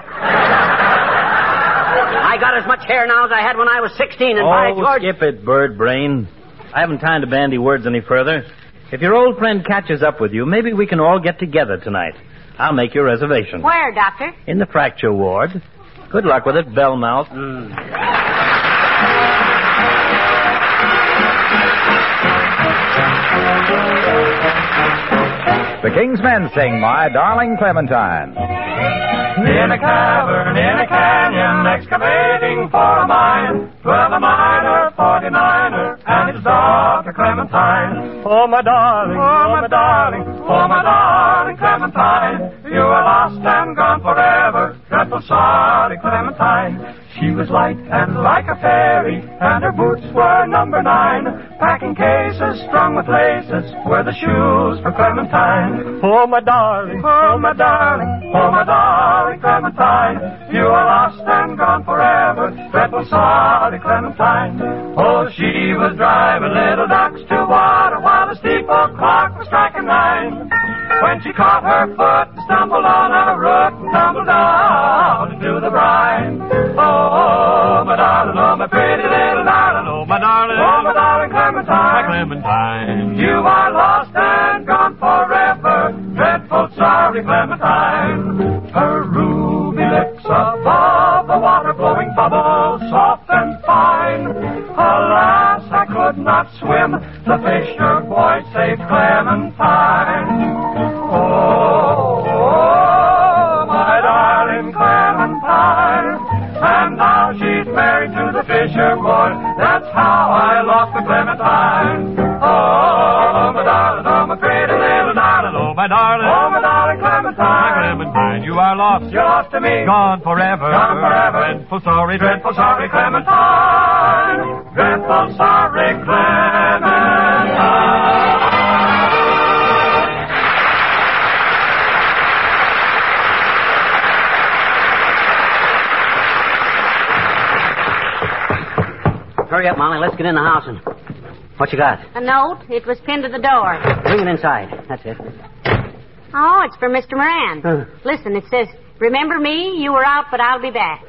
I 2.21 2.37
got 2.41 2.57
as 2.59 2.67
much 2.67 2.87
hair 2.87 3.07
now 3.07 3.25
as 3.27 3.33
I 3.33 3.41
had 3.43 3.57
when 3.57 3.69
I 3.69 3.81
was 3.81 3.93
16, 3.97 4.37
and 4.39 4.45
by 4.47 4.71
Oh, 4.71 4.77
George... 4.81 5.03
skip 5.03 5.23
it, 5.23 5.45
bird 5.45 5.77
brain. 5.77 6.29
I 6.75 6.81
haven't 6.81 6.99
time 7.01 7.23
to 7.23 7.27
bandy 7.27 7.59
words 7.59 7.87
any 7.87 8.01
further. 8.01 8.45
If 8.93 9.01
your 9.01 9.15
old 9.15 9.39
friend 9.39 9.65
catches 9.67 10.03
up 10.03 10.21
with 10.21 10.33
you, 10.33 10.47
maybe 10.47 10.73
we 10.73 10.87
can 10.87 11.01
all 11.01 11.19
get 11.21 11.39
together 11.39 11.79
tonight. 11.79 12.15
I'll 12.59 12.73
make 12.73 12.95
your 12.95 13.05
reservation. 13.05 13.63
Where, 13.63 13.93
Doctor? 13.93 14.33
In 14.47 14.59
the 14.59 14.67
fracture 14.67 15.13
ward. 15.13 15.51
Good 16.11 16.25
luck 16.25 16.47
with 16.47 16.57
it, 16.57 16.67
Bellmouth. 16.69 17.29
The 25.83 25.91
King's 25.95 26.21
Men 26.21 26.51
sing 26.57 26.81
My 26.81 27.09
Darling 27.09 27.57
Clementine. 27.57 28.35
In 29.39 29.71
a 29.71 29.79
cavern, 29.79 30.57
in 30.57 30.79
a 30.81 30.87
canyon, 30.87 31.67
excavating 31.67 32.69
for 32.71 32.99
a 32.99 33.07
mine, 33.07 33.71
dwell 33.83 34.13
a 34.13 34.19
miner, 34.19 34.91
forty-niner, 34.97 35.99
and 36.07 36.35
his 36.35 36.43
daughter 36.43 37.13
Clementine. 37.13 38.23
Oh, 38.27 38.47
my 38.49 38.63
darling, 38.63 39.17
oh, 39.17 39.23
oh 39.23 39.61
my 39.61 39.69
darling, 39.69 40.25
oh, 40.27 40.69
my 40.69 40.83
darling 40.83 41.57
Clementine, 41.57 42.73
you 42.73 42.81
are 42.81 43.05
lost 43.05 43.39
and 43.39 43.77
gone 43.77 44.03
forever, 44.03 44.77
dreadful 44.89 45.23
sorry 45.23 45.99
Clementine. 45.99 46.97
She 47.19 47.31
was 47.31 47.49
light 47.49 47.79
and 47.79 48.23
like 48.23 48.47
a 48.49 48.57
fairy, 48.57 49.23
and 49.23 49.63
her 49.63 49.73
boots 49.73 50.07
were 50.13 50.47
number 50.47 50.83
nine. 50.83 51.48
Packing 51.69 51.95
cases 51.95 52.65
strung 52.65 52.97
with 52.97 53.05
laces 53.13 53.69
were 53.85 54.01
the 54.01 54.17
shoes 54.17 54.81
for 54.81 54.89
Clementine. 54.97 56.01
Oh, 56.01 56.25
my 56.27 56.41
darling, 56.41 57.05
oh, 57.05 57.37
oh 57.37 57.39
my 57.39 57.53
darling, 57.53 58.33
oh, 58.33 58.51
my 58.51 58.65
darling 58.65 59.39
Clementine. 59.45 60.49
You 60.49 60.65
are 60.65 60.87
lost 60.89 61.21
and 61.21 61.59
gone 61.59 61.85
forever, 61.85 62.57
dreadful 62.73 63.05
sorry 63.13 63.79
Clementine. 63.85 64.97
Oh, 64.97 65.29
she 65.29 65.77
was 65.77 65.93
driving 66.01 66.57
little 66.57 66.89
ducks 66.89 67.21
to 67.29 67.37
water 67.45 68.01
while 68.01 68.33
the 68.33 68.41
steeple 68.41 68.97
clock 68.97 69.37
was 69.37 69.45
striking 69.53 69.85
nine. 69.85 70.49
When 71.05 71.21
she 71.21 71.37
caught 71.37 71.69
her 71.69 71.85
foot 71.93 72.33
and 72.33 72.45
stumbled 72.49 72.89
on 72.89 73.13
a 73.13 73.37
root 73.37 73.77
and 73.77 73.93
tumbled 73.93 74.25
down 74.25 75.37
into 75.37 75.61
the 75.61 75.69
brine. 75.69 76.41
Oh, 76.81 76.81
oh, 76.81 77.85
my 77.85 77.93
darling, 77.95 78.41
oh, 78.41 78.57
my 78.57 78.69
Clementine. 82.19 83.17
You 83.17 83.31
are 83.31 83.71
lost 83.71 84.11
and 84.13 84.67
gone 84.67 84.99
forever, 84.99 85.95
dreadful 86.17 86.69
sorry 86.77 87.23
Clementine. 87.23 88.73
Her 88.75 89.05
ruby 89.05 89.85
lips 89.87 90.25
above 90.25 91.29
the 91.29 91.39
water 91.39 91.73
blowing 91.75 92.13
bubbles 92.17 92.81
soft 92.91 93.31
and 93.31 93.63
fine. 93.65 94.27
Alas, 94.27 95.63
I 95.71 95.87
could 95.87 96.19
not 96.19 96.51
swim, 96.59 96.99
the 97.23 97.39
fisher 97.39 98.01
boy 98.11 98.43
saved 98.53 98.83
Clementine. 98.89 100.28
walk 110.79 110.95
the 110.95 111.03
Clementine. 111.03 112.15
Oh, 112.39 113.51
my 113.51 113.63
darling, 113.67 114.07
oh, 114.07 114.27
my 114.31 114.37
pretty 114.39 114.73
little 114.79 115.15
darling, 115.15 115.55
oh, 115.59 115.75
my 115.75 115.89
darling. 115.91 116.31
Oh, 116.31 116.51
my 116.55 116.61
darling 116.63 117.01
Clementine. 117.03 117.43
My 117.43 117.71
Clementine, 117.83 118.43
you 118.47 118.55
are 118.55 118.77
lost. 118.77 119.11
You're 119.11 119.25
lost 119.25 119.51
to 119.51 119.61
me. 119.61 119.85
Gone 119.85 120.23
forever. 120.23 120.71
Gone 120.71 121.03
forever. 121.03 121.39
Dreadful 121.43 121.81
sorry, 121.83 122.19
dreadful 122.19 122.55
sorry 122.55 122.89
Clementine. 122.91 124.58
Hurry 139.59 139.67
up, 139.71 139.77
Molly. 139.77 139.99
Let's 139.99 140.15
get 140.15 140.25
in 140.25 140.37
the 140.37 140.41
house 140.41 140.63
and. 140.69 140.79
What 141.59 141.73
you 141.73 141.79
got? 141.79 141.99
A 142.15 142.21
note. 142.21 142.61
It 142.71 142.87
was 142.87 142.97
pinned 143.05 143.25
to 143.25 143.29
the 143.29 143.41
door. 143.43 143.75
Bring 144.05 144.21
it 144.21 144.29
inside. 144.31 144.69
That's 144.89 145.03
it. 145.05 145.17
Oh, 146.33 146.63
it's 146.65 146.77
for 146.77 146.89
Mr. 146.89 147.15
Moran. 147.17 147.61
Huh. 147.63 147.85
Listen, 148.05 148.37
it 148.37 148.45
says, 148.53 148.69
Remember 149.01 149.41
me? 149.41 149.83
You 149.83 149.95
were 149.95 150.05
out, 150.05 150.27
but 150.31 150.39
I'll 150.41 150.63
be 150.63 150.71
back. 150.71 151.05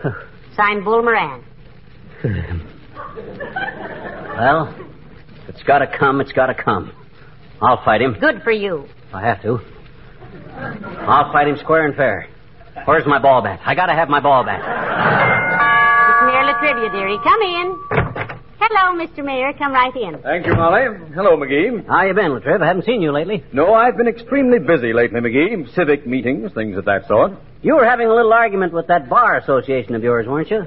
Signed 0.55 0.83
Bull 0.83 1.03
Moran. 1.03 1.43
Well, 4.35 4.73
it's 5.47 5.61
got 5.61 5.79
to 5.79 5.97
come, 5.99 6.19
it's 6.19 6.31
got 6.31 6.47
to 6.47 6.55
come. 6.55 6.91
I'll 7.61 7.85
fight 7.85 8.01
him 8.01 8.15
Good 8.19 8.41
for 8.43 8.51
you. 8.51 8.85
if 9.09 9.13
I 9.13 9.21
have 9.27 9.43
to. 9.43 9.59
I'll 11.05 11.31
fight 11.31 11.47
him 11.47 11.57
square 11.57 11.85
and 11.85 11.95
fair. 11.95 12.27
Where's 12.85 13.05
my 13.05 13.19
ball 13.21 13.43
bat? 13.43 13.59
I 13.63 13.75
got 13.75 13.85
to 13.87 13.93
have 13.93 14.09
my 14.09 14.19
ball 14.21 14.43
bat. 14.43 14.57
It's 16.09 16.33
merely 16.33 16.53
trivia, 16.59 16.89
dearie. 16.91 17.19
Come 17.23 17.41
in. 17.43 17.98
Hello, 18.71 19.03
Mr. 19.03 19.25
Mayor. 19.25 19.51
Come 19.53 19.71
right 19.73 19.95
in. 19.95 20.21
Thank 20.21 20.45
you, 20.45 20.53
Molly. 20.53 20.83
Hello, 21.15 21.35
McGee. 21.35 21.87
How 21.87 22.03
you 22.05 22.13
been, 22.13 22.29
Latriv? 22.29 22.61
I 22.61 22.67
haven't 22.67 22.85
seen 22.85 23.01
you 23.01 23.11
lately. 23.11 23.43
No, 23.51 23.73
I've 23.73 23.97
been 23.97 24.07
extremely 24.07 24.59
busy 24.59 24.93
lately, 24.93 25.19
McGee. 25.19 25.73
Civic 25.73 26.05
meetings, 26.05 26.53
things 26.53 26.77
of 26.77 26.85
that 26.85 27.07
sort. 27.07 27.31
You 27.63 27.77
were 27.77 27.85
having 27.85 28.05
a 28.05 28.13
little 28.13 28.31
argument 28.31 28.71
with 28.71 28.85
that 28.85 29.09
bar 29.09 29.37
association 29.37 29.95
of 29.95 30.03
yours, 30.03 30.27
weren't 30.27 30.51
you? 30.51 30.61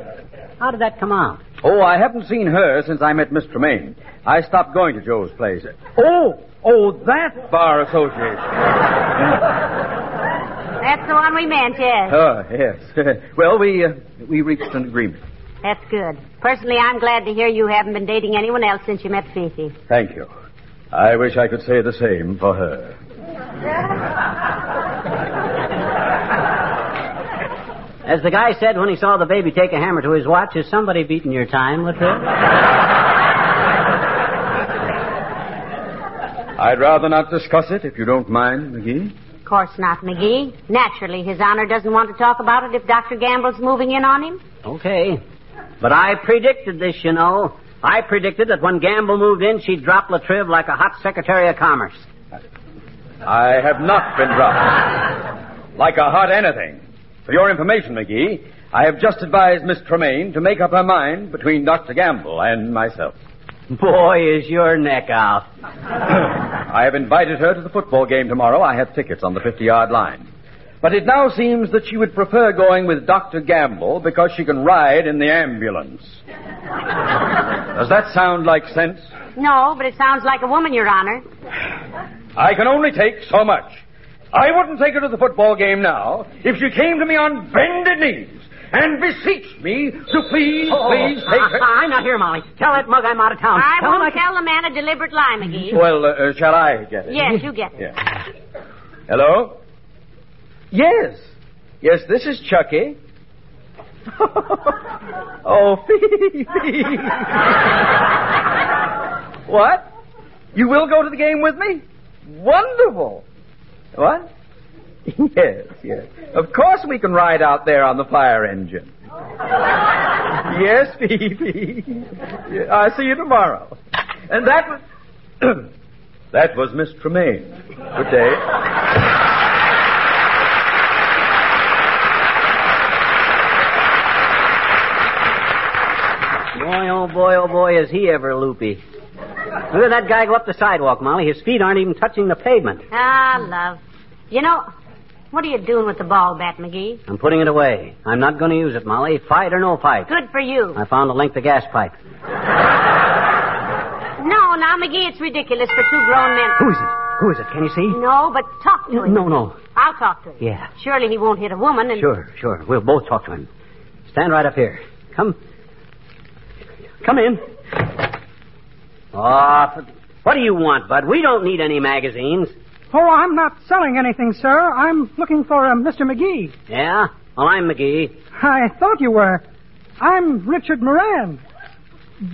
How 0.59 0.73
did 0.73 0.81
that 0.81 0.99
come 0.99 1.13
out? 1.13 1.45
Oh, 1.63 1.81
I 1.81 1.97
haven't 1.97 2.27
seen 2.27 2.49
her 2.49 2.83
since 2.85 3.01
I 3.03 3.13
met 3.13 3.31
Miss 3.31 3.45
Tremaine. 3.53 3.95
I 4.27 4.43
stopped 4.43 4.75
going 4.75 4.97
to 4.97 5.01
Joe's 5.01 5.31
place. 5.37 5.65
Oh, 5.97 6.43
oh, 6.65 6.93
that 7.07 7.53
bar 7.53 7.83
association. 7.83 8.35
That's 10.83 11.07
the 11.07 11.15
one 11.15 11.37
we 11.37 11.47
meant, 11.47 11.77
yes. 11.79 12.13
Oh, 12.13 12.43
yes. 12.51 13.23
well, 13.37 13.61
we 13.61 13.85
uh, 13.85 13.93
we 14.29 14.43
reached 14.43 14.75
an 14.75 14.89
agreement. 14.89 15.23
That's 15.63 15.85
good. 15.91 16.19
Personally, 16.41 16.77
I'm 16.77 16.99
glad 16.99 17.25
to 17.25 17.33
hear 17.33 17.47
you 17.47 17.67
haven't 17.69 17.93
been 17.93 18.07
dating 18.07 18.37
anyone 18.37 18.65
else 18.65 18.83
since 18.85 19.05
you 19.05 19.11
met 19.11 19.25
Fifi. 19.33 19.73
Thank 19.89 20.17
you. 20.17 20.27
I 20.91 21.17
wish 21.17 21.37
I 21.37 21.49
could 21.49 21.63
say 21.63 21.81
the 21.81 21.93
same 21.93 22.39
for 22.39 22.55
her. 22.55 22.99
As 28.05 28.21
the 28.23 28.31
guy 28.31 28.53
said 28.59 28.77
when 28.77 28.89
he 28.89 28.97
saw 28.97 29.17
the 29.17 29.27
baby 29.27 29.53
take 29.53 29.73
a 29.73 29.79
hammer 29.79 30.03
to 30.03 30.11
his 30.11 30.27
watch, 30.27 30.57
is 30.57 30.69
somebody 30.69 31.05
beating 31.05 31.31
your 31.31 31.47
time, 31.47 31.81
Latriv? 31.81 32.19
I'd 36.59 36.79
rather 36.81 37.09
not 37.09 37.31
discuss 37.31 37.67
it, 37.71 37.85
if 37.85 37.97
you 37.97 38.05
don't 38.05 38.29
mind, 38.29 38.75
McGee. 38.75 39.13
Of 39.41 39.45
course 39.47 39.71
not, 39.79 39.99
McGee. 40.01 40.53
Naturally, 40.69 41.23
His 41.23 41.39
Honor 41.41 41.67
doesn't 41.67 41.93
want 41.93 42.11
to 42.11 42.19
talk 42.19 42.39
about 42.41 42.65
it 42.65 42.75
if 42.75 42.87
Dr. 42.87 43.17
Gamble's 43.17 43.59
moving 43.61 43.93
in 43.93 44.05
on 44.05 44.23
him. 44.23 44.41
Okay. 44.65 45.23
But 45.83 45.93
I 45.93 46.15
predicted 46.15 46.79
this, 46.79 46.95
you 47.03 47.13
know. 47.13 47.57
I 47.83 48.03
predicted 48.03 48.49
that 48.49 48.63
when 48.63 48.79
Gamble 48.79 49.19
moved 49.19 49.43
in, 49.43 49.61
she'd 49.61 49.85
drop 49.85 50.09
Latriv 50.09 50.49
like 50.49 50.69
a 50.69 50.77
hot 50.77 50.93
Secretary 51.03 51.49
of 51.49 51.57
Commerce. 51.57 51.97
I 53.21 53.61
have 53.61 53.81
not 53.81 54.17
been 54.17 54.29
dropped. 54.29 55.77
Like 55.77 55.97
a 55.97 56.11
hot 56.11 56.31
anything. 56.31 56.81
For 57.27 57.33
your 57.33 57.51
information, 57.51 57.95
McGee, 57.95 58.49
I 58.73 58.85
have 58.85 59.01
just 59.01 59.23
advised 59.23 59.65
Miss 59.65 59.79
Tremaine 59.87 60.33
to 60.35 60.41
make 60.41 60.61
up 60.61 60.71
her 60.71 60.85
mind 60.85 61.33
between 61.33 61.65
Dr. 61.65 61.95
Gamble 61.95 62.41
and 62.41 62.73
myself. 62.73 63.15
Boy, 63.69 64.39
is 64.39 64.47
your 64.49 64.79
neck 64.79 65.09
out. 65.11 65.47
I 65.63 66.83
have 66.85 66.95
invited 66.95 67.39
her 67.41 67.55
to 67.55 67.61
the 67.61 67.69
football 67.69 68.07
game 68.07 68.29
tomorrow. 68.29 68.63
I 68.63 68.77
have 68.77 68.95
tickets 68.95 69.23
on 69.25 69.35
the 69.35 69.41
50 69.41 69.65
yard 69.65 69.91
line. 69.91 70.32
But 70.83 70.93
it 70.95 71.07
now 71.07 71.29
seems 71.31 71.71
that 71.71 71.87
she 71.87 71.97
would 71.97 72.13
prefer 72.13 72.53
going 72.53 72.89
with 72.89 73.07
Dr. 73.07 73.41
Gamble 73.41 74.01
because 74.01 74.33
she 74.37 74.45
can 74.45 74.65
ride 74.65 75.07
in 75.07 75.21
the 75.21 75.33
ambulance. 75.33 76.03
Does 76.27 77.89
that 77.89 78.13
sound 78.13 78.45
like 78.47 78.65
sense? 78.75 78.99
No, 79.37 79.75
but 79.77 79.87
it 79.87 79.95
sounds 79.97 80.25
like 80.25 80.43
a 80.43 80.47
woman, 80.49 80.75
Your 80.75 80.89
Honor. 80.89 81.23
I 82.37 82.55
can 82.55 82.67
only 82.67 82.91
take 82.91 83.15
so 83.31 83.45
much. 83.45 83.71
I 84.33 84.51
wouldn't 84.51 84.81
take 84.81 84.95
her 84.95 85.01
to 85.01 85.09
the 85.09 85.19
football 85.19 85.55
game 85.55 85.83
now 85.83 86.27
if 86.43 86.57
she 86.57 86.69
came 86.77 86.99
to 86.99 87.07
me 87.07 87.15
on 87.17 87.53
bended 87.53 88.01
knees 88.01 88.41
and 88.73 88.99
beseeched 89.01 89.61
me 89.63 89.91
to 89.93 90.19
please, 90.31 90.73
please 90.73 91.21
take 91.31 91.47
her. 91.53 91.61
I'm 91.63 91.91
not 91.91 92.03
here, 92.03 92.19
Molly. 92.19 92.41
Tell 92.59 92.73
that 92.73 92.89
mug 92.89 93.05
I'm 93.05 93.21
out 93.21 93.33
of 93.33 93.39
town. 93.39 93.61
I 93.63 93.79
Tell 93.81 93.93
him 93.93 94.01
won't 94.01 94.15
can- 94.15 94.23
tell 94.23 94.35
the 94.35 94.43
man 94.43 94.65
a 94.65 94.75
deliberate 94.75 95.13
lie, 95.13 95.37
McGee. 95.39 95.75
Well, 95.79 96.05
uh, 96.07 96.09
uh, 96.09 96.33
shall 96.35 96.55
I 96.55 96.85
get 96.85 97.07
it? 97.07 97.15
Yes, 97.15 97.41
you 97.43 97.53
get 97.53 97.73
it. 97.75 97.81
Yeah. 97.95 98.27
Hello? 99.09 99.59
Yes. 100.73 101.19
Yes, 101.83 102.01
this 102.09 102.25
is 102.27 102.41
Chucky. 102.49 102.97
oh, 105.45 105.77
Phoebe. 105.87 106.47
what? 109.47 109.93
You 110.55 110.69
will 110.69 110.89
go 110.89 111.03
to 111.03 111.11
the 111.11 111.17
game 111.17 111.43
with 111.43 111.57
me? 111.57 111.83
Wonderful. 112.27 113.25
What? 113.95 114.31
Yes, 115.37 115.67
yes. 115.83 116.07
Of 116.33 116.53
course 116.53 116.87
we 116.89 116.97
can 116.97 117.13
ride 117.13 117.43
out 117.43 117.67
there 117.67 117.83
on 117.83 117.97
the 117.97 118.05
fire 118.05 118.47
engine. 118.47 118.93
yes, 120.63 120.95
Phoebe. 120.97 121.85
I'll 122.71 122.97
see 122.97 123.03
you 123.03 123.17
tomorrow. 123.17 123.77
And 124.31 124.47
that 124.47 124.69
was. 124.69 124.81
that 126.33 126.57
was 126.57 126.71
Miss 126.73 126.91
Tremaine. 127.03 127.49
Good 127.69 128.11
day. 128.13 128.31
Boy, 136.73 136.89
oh 136.89 137.07
boy, 137.07 137.35
oh 137.37 137.49
boy, 137.49 137.83
is 137.83 137.91
he 137.91 138.09
ever 138.09 138.35
loopy. 138.35 138.83
Look 139.75 139.85
at 139.85 139.91
that 139.91 140.09
guy 140.09 140.25
go 140.25 140.35
up 140.35 140.47
the 140.47 140.55
sidewalk, 140.55 141.03
Molly. 141.03 141.27
His 141.27 141.43
feet 141.43 141.61
aren't 141.61 141.79
even 141.79 141.93
touching 141.95 142.29
the 142.29 142.35
pavement. 142.35 142.81
Ah, 142.91 143.37
love. 143.47 143.79
You 144.31 144.41
know, 144.41 144.65
what 145.33 145.45
are 145.45 145.49
you 145.49 145.59
doing 145.59 145.85
with 145.85 145.99
the 145.99 146.05
ball 146.05 146.35
bat, 146.39 146.57
McGee? 146.57 147.01
I'm 147.07 147.19
putting 147.19 147.41
it 147.41 147.49
away. 147.49 147.95
I'm 148.07 148.21
not 148.21 148.39
going 148.39 148.53
to 148.53 148.57
use 148.57 148.75
it, 148.75 148.87
Molly. 148.87 149.19
Fight 149.29 149.53
or 149.53 149.61
no 149.61 149.77
fight. 149.77 150.09
Good 150.09 150.31
for 150.33 150.41
you. 150.41 150.73
I 150.75 150.87
found 150.87 151.11
a 151.11 151.13
length 151.13 151.37
of 151.37 151.43
gas 151.43 151.63
pipe. 151.71 151.93
No, 154.25 154.55
now, 154.57 154.79
McGee, 154.81 155.11
it's 155.11 155.21
ridiculous 155.21 155.69
for 155.69 155.83
two 155.91 156.07
grown 156.07 156.37
men. 156.37 156.51
Who 156.59 156.71
is 156.71 156.77
it? 156.79 156.89
Who 157.21 157.31
is 157.33 157.39
it? 157.39 157.47
Can 157.53 157.65
you 157.65 157.71
see? 157.75 157.87
No, 158.01 158.31
but 158.33 158.45
talk 158.65 158.91
to 158.91 159.03
him. 159.05 159.13
No, 159.13 159.29
no. 159.29 159.57
I'll 159.77 159.95
talk 159.99 160.25
to 160.25 160.31
him. 160.31 160.37
Yeah. 160.41 160.71
Surely 160.83 161.09
he 161.09 161.19
won't 161.19 161.39
hit 161.39 161.53
a 161.53 161.57
woman 161.59 161.91
and... 161.91 162.01
Sure, 162.01 162.33
sure. 162.41 162.65
We'll 162.67 162.81
both 162.81 163.07
talk 163.09 163.27
to 163.27 163.33
him. 163.33 163.47
Stand 164.13 164.33
right 164.33 164.47
up 164.47 164.55
here. 164.55 164.81
Come. 165.15 165.35
Come 167.05 167.19
in. 167.19 167.39
Oh, 169.15 169.85
what 170.23 170.35
do 170.35 170.41
you 170.41 170.55
want, 170.55 170.89
Bud? 170.89 171.05
We 171.07 171.21
don't 171.21 171.45
need 171.45 171.61
any 171.61 171.81
magazines. 171.81 172.49
Oh, 172.95 173.01
I'm 173.01 173.35
not 173.35 173.57
selling 173.67 173.97
anything, 173.99 174.33
sir. 174.35 174.73
I'm 174.73 175.11
looking 175.19 175.45
for 175.45 175.67
uh, 175.67 175.75
Mr. 175.75 176.03
McGee. 176.03 176.53
Yeah? 176.69 177.09
Well, 177.37 177.49
I'm 177.49 177.65
McGee. 177.65 178.15
I 178.43 178.69
thought 178.79 179.01
you 179.01 179.11
were. 179.11 179.43
I'm 180.01 180.47
Richard 180.49 180.83
Moran. 180.83 181.41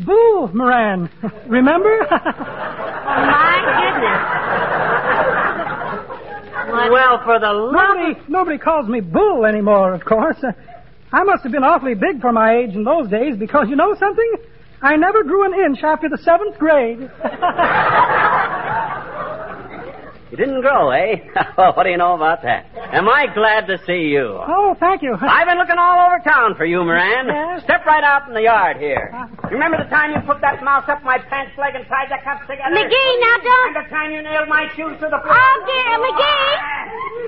Bull 0.05 0.49
Moran. 0.53 1.11
Remember? 1.49 2.07
Oh, 3.11 3.25
my 3.25 3.57
goodness. 3.81 4.21
What? 6.71 6.91
Well, 6.93 7.23
for 7.25 7.39
the 7.41 7.51
love 7.51 7.73
nobody, 7.73 8.21
nobody 8.29 8.59
calls 8.59 8.87
me 8.87 9.01
Bull 9.01 9.47
anymore, 9.47 9.95
of 9.95 10.05
course. 10.05 10.37
Uh, 10.43 10.53
I 11.11 11.23
must 11.25 11.43
have 11.43 11.53
been 11.53 11.65
awfully 11.65 11.95
big 11.95 12.21
for 12.21 12.33
my 12.33 12.59
age 12.59 12.75
in 12.75 12.85
those 12.85 13.09
days 13.09 13.37
because 13.39 13.71
you 13.71 13.77
know 13.77 13.95
something? 13.99 14.33
I 14.81 14.95
never 14.97 15.25
grew 15.25 15.45
an 15.45 15.55
inch 15.55 15.83
after 15.83 16.09
the 16.09 16.19
seventh 16.19 16.57
grade. 16.59 17.11
You 20.31 20.37
didn't 20.37 20.61
grow, 20.61 20.91
eh? 20.93 21.25
what 21.57 21.85
do 21.85 21.91
you 21.91 21.97
know 21.97 22.13
about 22.13 22.43
that? 22.43 22.67
Am 22.93 23.09
I 23.09 23.29
glad 23.33 23.67
to 23.73 23.79
see 23.89 24.13
you? 24.13 24.37
oh, 24.37 24.77
thank 24.79 25.01
you. 25.01 25.17
I've 25.17 25.49
been 25.49 25.57
looking 25.57 25.79
all 25.81 26.05
over 26.05 26.21
town 26.21 26.53
for 26.55 26.67
you, 26.67 26.85
Moran. 26.85 27.29
Yes? 27.33 27.65
Step 27.65 27.87
right 27.87 28.05
out 28.05 28.29
in 28.29 28.35
the 28.35 28.43
yard 28.45 28.77
here. 28.77 29.09
You 29.49 29.57
remember 29.57 29.79
the 29.83 29.89
time 29.89 30.13
you 30.13 30.21
put 30.29 30.43
that 30.45 30.63
mouse 30.63 30.85
up 30.87 31.03
my 31.03 31.17
pants 31.33 31.57
leg 31.57 31.73
and 31.75 31.89
tied 31.89 32.13
the 32.13 32.21
cuffs 32.21 32.45
together? 32.45 32.77
McGee, 32.77 33.13
now 33.25 33.41
don't... 33.41 33.73
And 33.73 33.81
the 33.81 33.89
time 33.89 34.13
you 34.13 34.21
nailed 34.21 34.53
my 34.53 34.69
shoes 34.77 35.01
to 35.01 35.09
the 35.09 35.17
floor? 35.17 35.33
Oh, 35.33 35.57
dear, 35.65 35.97
McGee! 35.97 36.53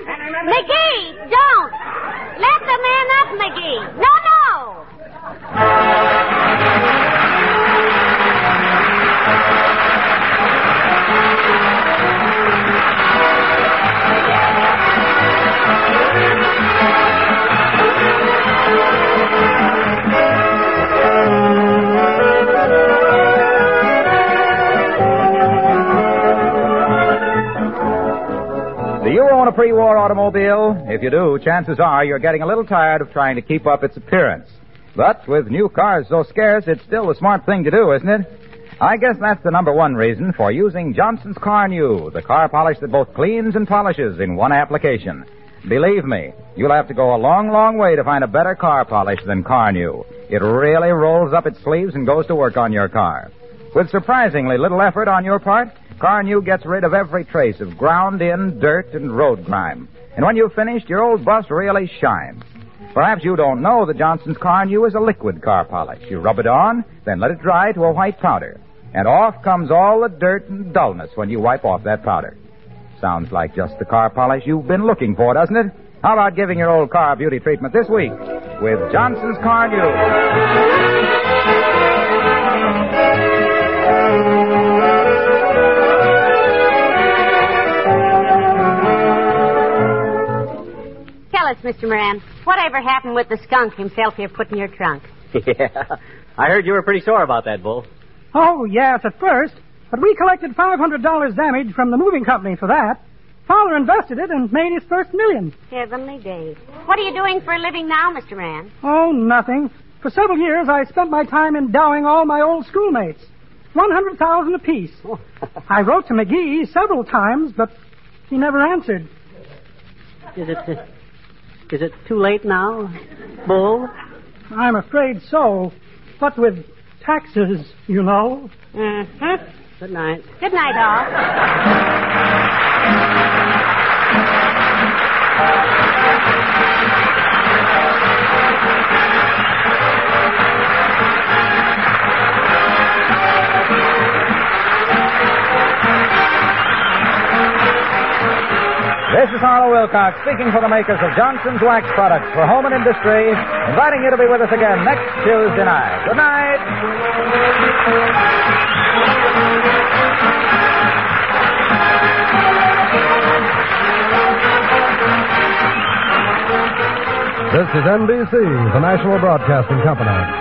And 0.05 0.21
remember... 0.21 0.53
McGee, 0.53 1.25
don't! 1.25 1.73
Let 2.37 2.59
the 2.69 2.77
man 2.85 3.05
up, 3.17 3.33
McGee! 3.33 3.97
No, 3.97 4.11
no! 4.29 4.85
A 29.51 29.53
pre-war 29.53 29.97
automobile? 29.97 30.81
If 30.87 31.03
you 31.03 31.09
do, 31.09 31.37
chances 31.43 31.77
are 31.77 32.05
you're 32.05 32.19
getting 32.19 32.41
a 32.41 32.47
little 32.47 32.63
tired 32.63 33.01
of 33.01 33.11
trying 33.11 33.35
to 33.35 33.41
keep 33.41 33.67
up 33.67 33.83
its 33.83 33.97
appearance. 33.97 34.47
But 34.95 35.27
with 35.27 35.47
new 35.47 35.67
cars 35.67 36.05
so 36.07 36.23
scarce, 36.23 36.63
it's 36.67 36.81
still 36.83 37.07
the 37.07 37.15
smart 37.15 37.45
thing 37.45 37.65
to 37.65 37.69
do, 37.69 37.91
isn't 37.91 38.07
it? 38.07 38.21
I 38.79 38.95
guess 38.95 39.17
that's 39.19 39.43
the 39.43 39.51
number 39.51 39.73
one 39.73 39.93
reason 39.93 40.31
for 40.31 40.53
using 40.53 40.93
Johnson's 40.93 41.35
Carnu, 41.35 42.13
the 42.13 42.21
car 42.21 42.47
polish 42.47 42.77
that 42.79 42.93
both 42.93 43.13
cleans 43.13 43.57
and 43.57 43.67
polishes 43.67 44.21
in 44.21 44.37
one 44.37 44.53
application. 44.53 45.25
Believe 45.67 46.05
me, 46.05 46.31
you'll 46.55 46.71
have 46.71 46.87
to 46.87 46.93
go 46.93 47.13
a 47.13 47.19
long, 47.19 47.49
long 47.51 47.77
way 47.77 47.97
to 47.97 48.05
find 48.05 48.23
a 48.23 48.27
better 48.27 48.55
car 48.55 48.85
polish 48.85 49.19
than 49.25 49.43
Carnu. 49.43 50.05
It 50.29 50.41
really 50.41 50.91
rolls 50.91 51.33
up 51.33 51.45
its 51.45 51.61
sleeves 51.61 51.93
and 51.93 52.07
goes 52.07 52.25
to 52.27 52.35
work 52.35 52.55
on 52.55 52.71
your 52.71 52.87
car. 52.87 53.33
With 53.75 53.89
surprisingly 53.89 54.57
little 54.57 54.81
effort 54.81 55.09
on 55.09 55.25
your 55.25 55.39
part, 55.39 55.73
Carnu 56.01 56.43
gets 56.43 56.65
rid 56.65 56.83
of 56.83 56.95
every 56.95 57.23
trace 57.23 57.59
of 57.59 57.77
ground 57.77 58.23
in 58.23 58.59
dirt 58.59 58.95
and 58.95 59.15
road 59.15 59.45
grime. 59.45 59.87
And 60.15 60.25
when 60.25 60.35
you've 60.35 60.53
finished, 60.53 60.89
your 60.89 61.03
old 61.03 61.23
bus 61.23 61.45
really 61.51 61.89
shines. 62.01 62.43
Perhaps 62.95 63.23
you 63.23 63.35
don't 63.35 63.61
know 63.61 63.85
that 63.85 63.99
Johnson's 63.99 64.37
Carnu 64.37 64.87
is 64.87 64.95
a 64.95 64.99
liquid 64.99 65.43
car 65.43 65.63
polish. 65.63 66.01
You 66.09 66.19
rub 66.19 66.39
it 66.39 66.47
on, 66.47 66.83
then 67.05 67.19
let 67.19 67.29
it 67.29 67.39
dry 67.41 67.71
to 67.73 67.83
a 67.83 67.93
white 67.93 68.19
powder. 68.19 68.59
And 68.95 69.07
off 69.07 69.43
comes 69.43 69.69
all 69.69 70.01
the 70.01 70.09
dirt 70.09 70.49
and 70.49 70.73
dullness 70.73 71.11
when 71.13 71.29
you 71.29 71.39
wipe 71.39 71.63
off 71.65 71.83
that 71.83 72.03
powder. 72.03 72.35
Sounds 72.99 73.31
like 73.31 73.55
just 73.55 73.77
the 73.77 73.85
car 73.85 74.09
polish 74.09 74.41
you've 74.47 74.67
been 74.67 74.87
looking 74.87 75.15
for, 75.15 75.35
doesn't 75.35 75.55
it? 75.55 75.67
How 76.01 76.13
about 76.13 76.35
giving 76.35 76.57
your 76.57 76.71
old 76.71 76.89
car 76.89 77.15
beauty 77.15 77.37
treatment 77.39 77.75
this 77.75 77.87
week 77.87 78.11
with 78.59 78.91
Johnson's 78.91 79.37
Carnu? 79.37 81.00
Us, 91.51 91.57
Mr. 91.63 91.83
Moran, 91.83 92.21
whatever 92.45 92.81
happened 92.81 93.13
with 93.13 93.27
the 93.29 93.37
skunk 93.43 93.73
himself 93.75 94.15
here 94.15 94.29
put 94.29 94.51
in 94.51 94.57
your 94.57 94.69
trunk? 94.69 95.03
yeah. 95.33 95.97
I 96.37 96.47
heard 96.47 96.65
you 96.65 96.73
were 96.73 96.81
pretty 96.81 97.01
sore 97.01 97.23
about 97.23 97.45
that, 97.45 97.61
Bull. 97.61 97.85
Oh, 98.33 98.65
yes, 98.65 99.01
at 99.03 99.19
first. 99.19 99.53
But 99.89 100.01
we 100.01 100.15
collected 100.15 100.55
$500 100.55 101.35
damage 101.35 101.73
from 101.75 101.91
the 101.91 101.97
moving 101.97 102.23
company 102.23 102.55
for 102.55 102.67
that. 102.69 103.01
Father 103.47 103.75
invested 103.75 104.17
it 104.17 104.29
and 104.29 104.51
made 104.53 104.71
his 104.73 104.87
first 104.87 105.13
million. 105.13 105.53
Heavenly 105.69 106.19
days. 106.19 106.55
What 106.85 106.97
are 106.97 107.01
you 107.01 107.13
doing 107.13 107.41
for 107.41 107.53
a 107.53 107.59
living 107.59 107.89
now, 107.89 108.13
Mr. 108.13 108.31
Moran? 108.31 108.71
Oh, 108.81 109.11
nothing. 109.11 109.69
For 110.01 110.09
several 110.09 110.37
years, 110.37 110.67
I 110.69 110.85
spent 110.85 111.09
my 111.09 111.25
time 111.25 111.57
endowing 111.57 112.05
all 112.05 112.25
my 112.25 112.41
old 112.41 112.65
schoolmates. 112.67 113.21
100000 113.73 114.55
apiece. 114.55 114.91
I 115.69 115.81
wrote 115.81 116.07
to 116.07 116.13
McGee 116.13 116.71
several 116.71 117.03
times, 117.03 117.51
but 117.55 117.71
he 118.29 118.37
never 118.37 118.61
answered. 118.61 119.09
Is 120.37 120.47
it, 120.47 120.57
uh, 120.57 120.85
is 121.73 121.81
it 121.81 121.91
too 122.07 122.17
late 122.19 122.43
now, 122.43 122.93
Bull? 123.47 123.87
I'm 124.51 124.75
afraid 124.75 125.21
so. 125.29 125.71
What 126.19 126.37
with 126.37 126.65
taxes, 127.03 127.73
you 127.87 128.03
know. 128.03 128.49
Uh-huh. 128.73 129.37
Good 129.79 129.91
night. 129.91 130.23
Good 130.39 130.53
night, 130.53 130.75
all. 133.25 133.30
This 149.11 149.27
is 149.27 149.43
Harlow 149.43 149.75
Wilcox 149.75 150.15
speaking 150.23 150.55
for 150.55 150.63
the 150.63 150.71
makers 150.71 150.95
of 151.03 151.11
Johnson's 151.19 151.59
Wax 151.59 151.83
Products 151.99 152.31
for 152.31 152.47
home 152.47 152.63
and 152.63 152.71
industry, 152.71 153.27
inviting 153.67 154.07
you 154.07 154.09
to 154.09 154.15
be 154.15 154.23
with 154.23 154.39
us 154.39 154.47
again 154.55 154.87
next 154.87 155.03
Tuesday 155.27 155.67
night. 155.67 156.07
Good 156.07 156.15
night. 156.15 156.61
This 167.51 167.67
is 167.67 167.83
NBC, 167.83 168.31
the 168.31 168.79
national 168.79 169.19
broadcasting 169.19 169.83
company. 169.83 170.40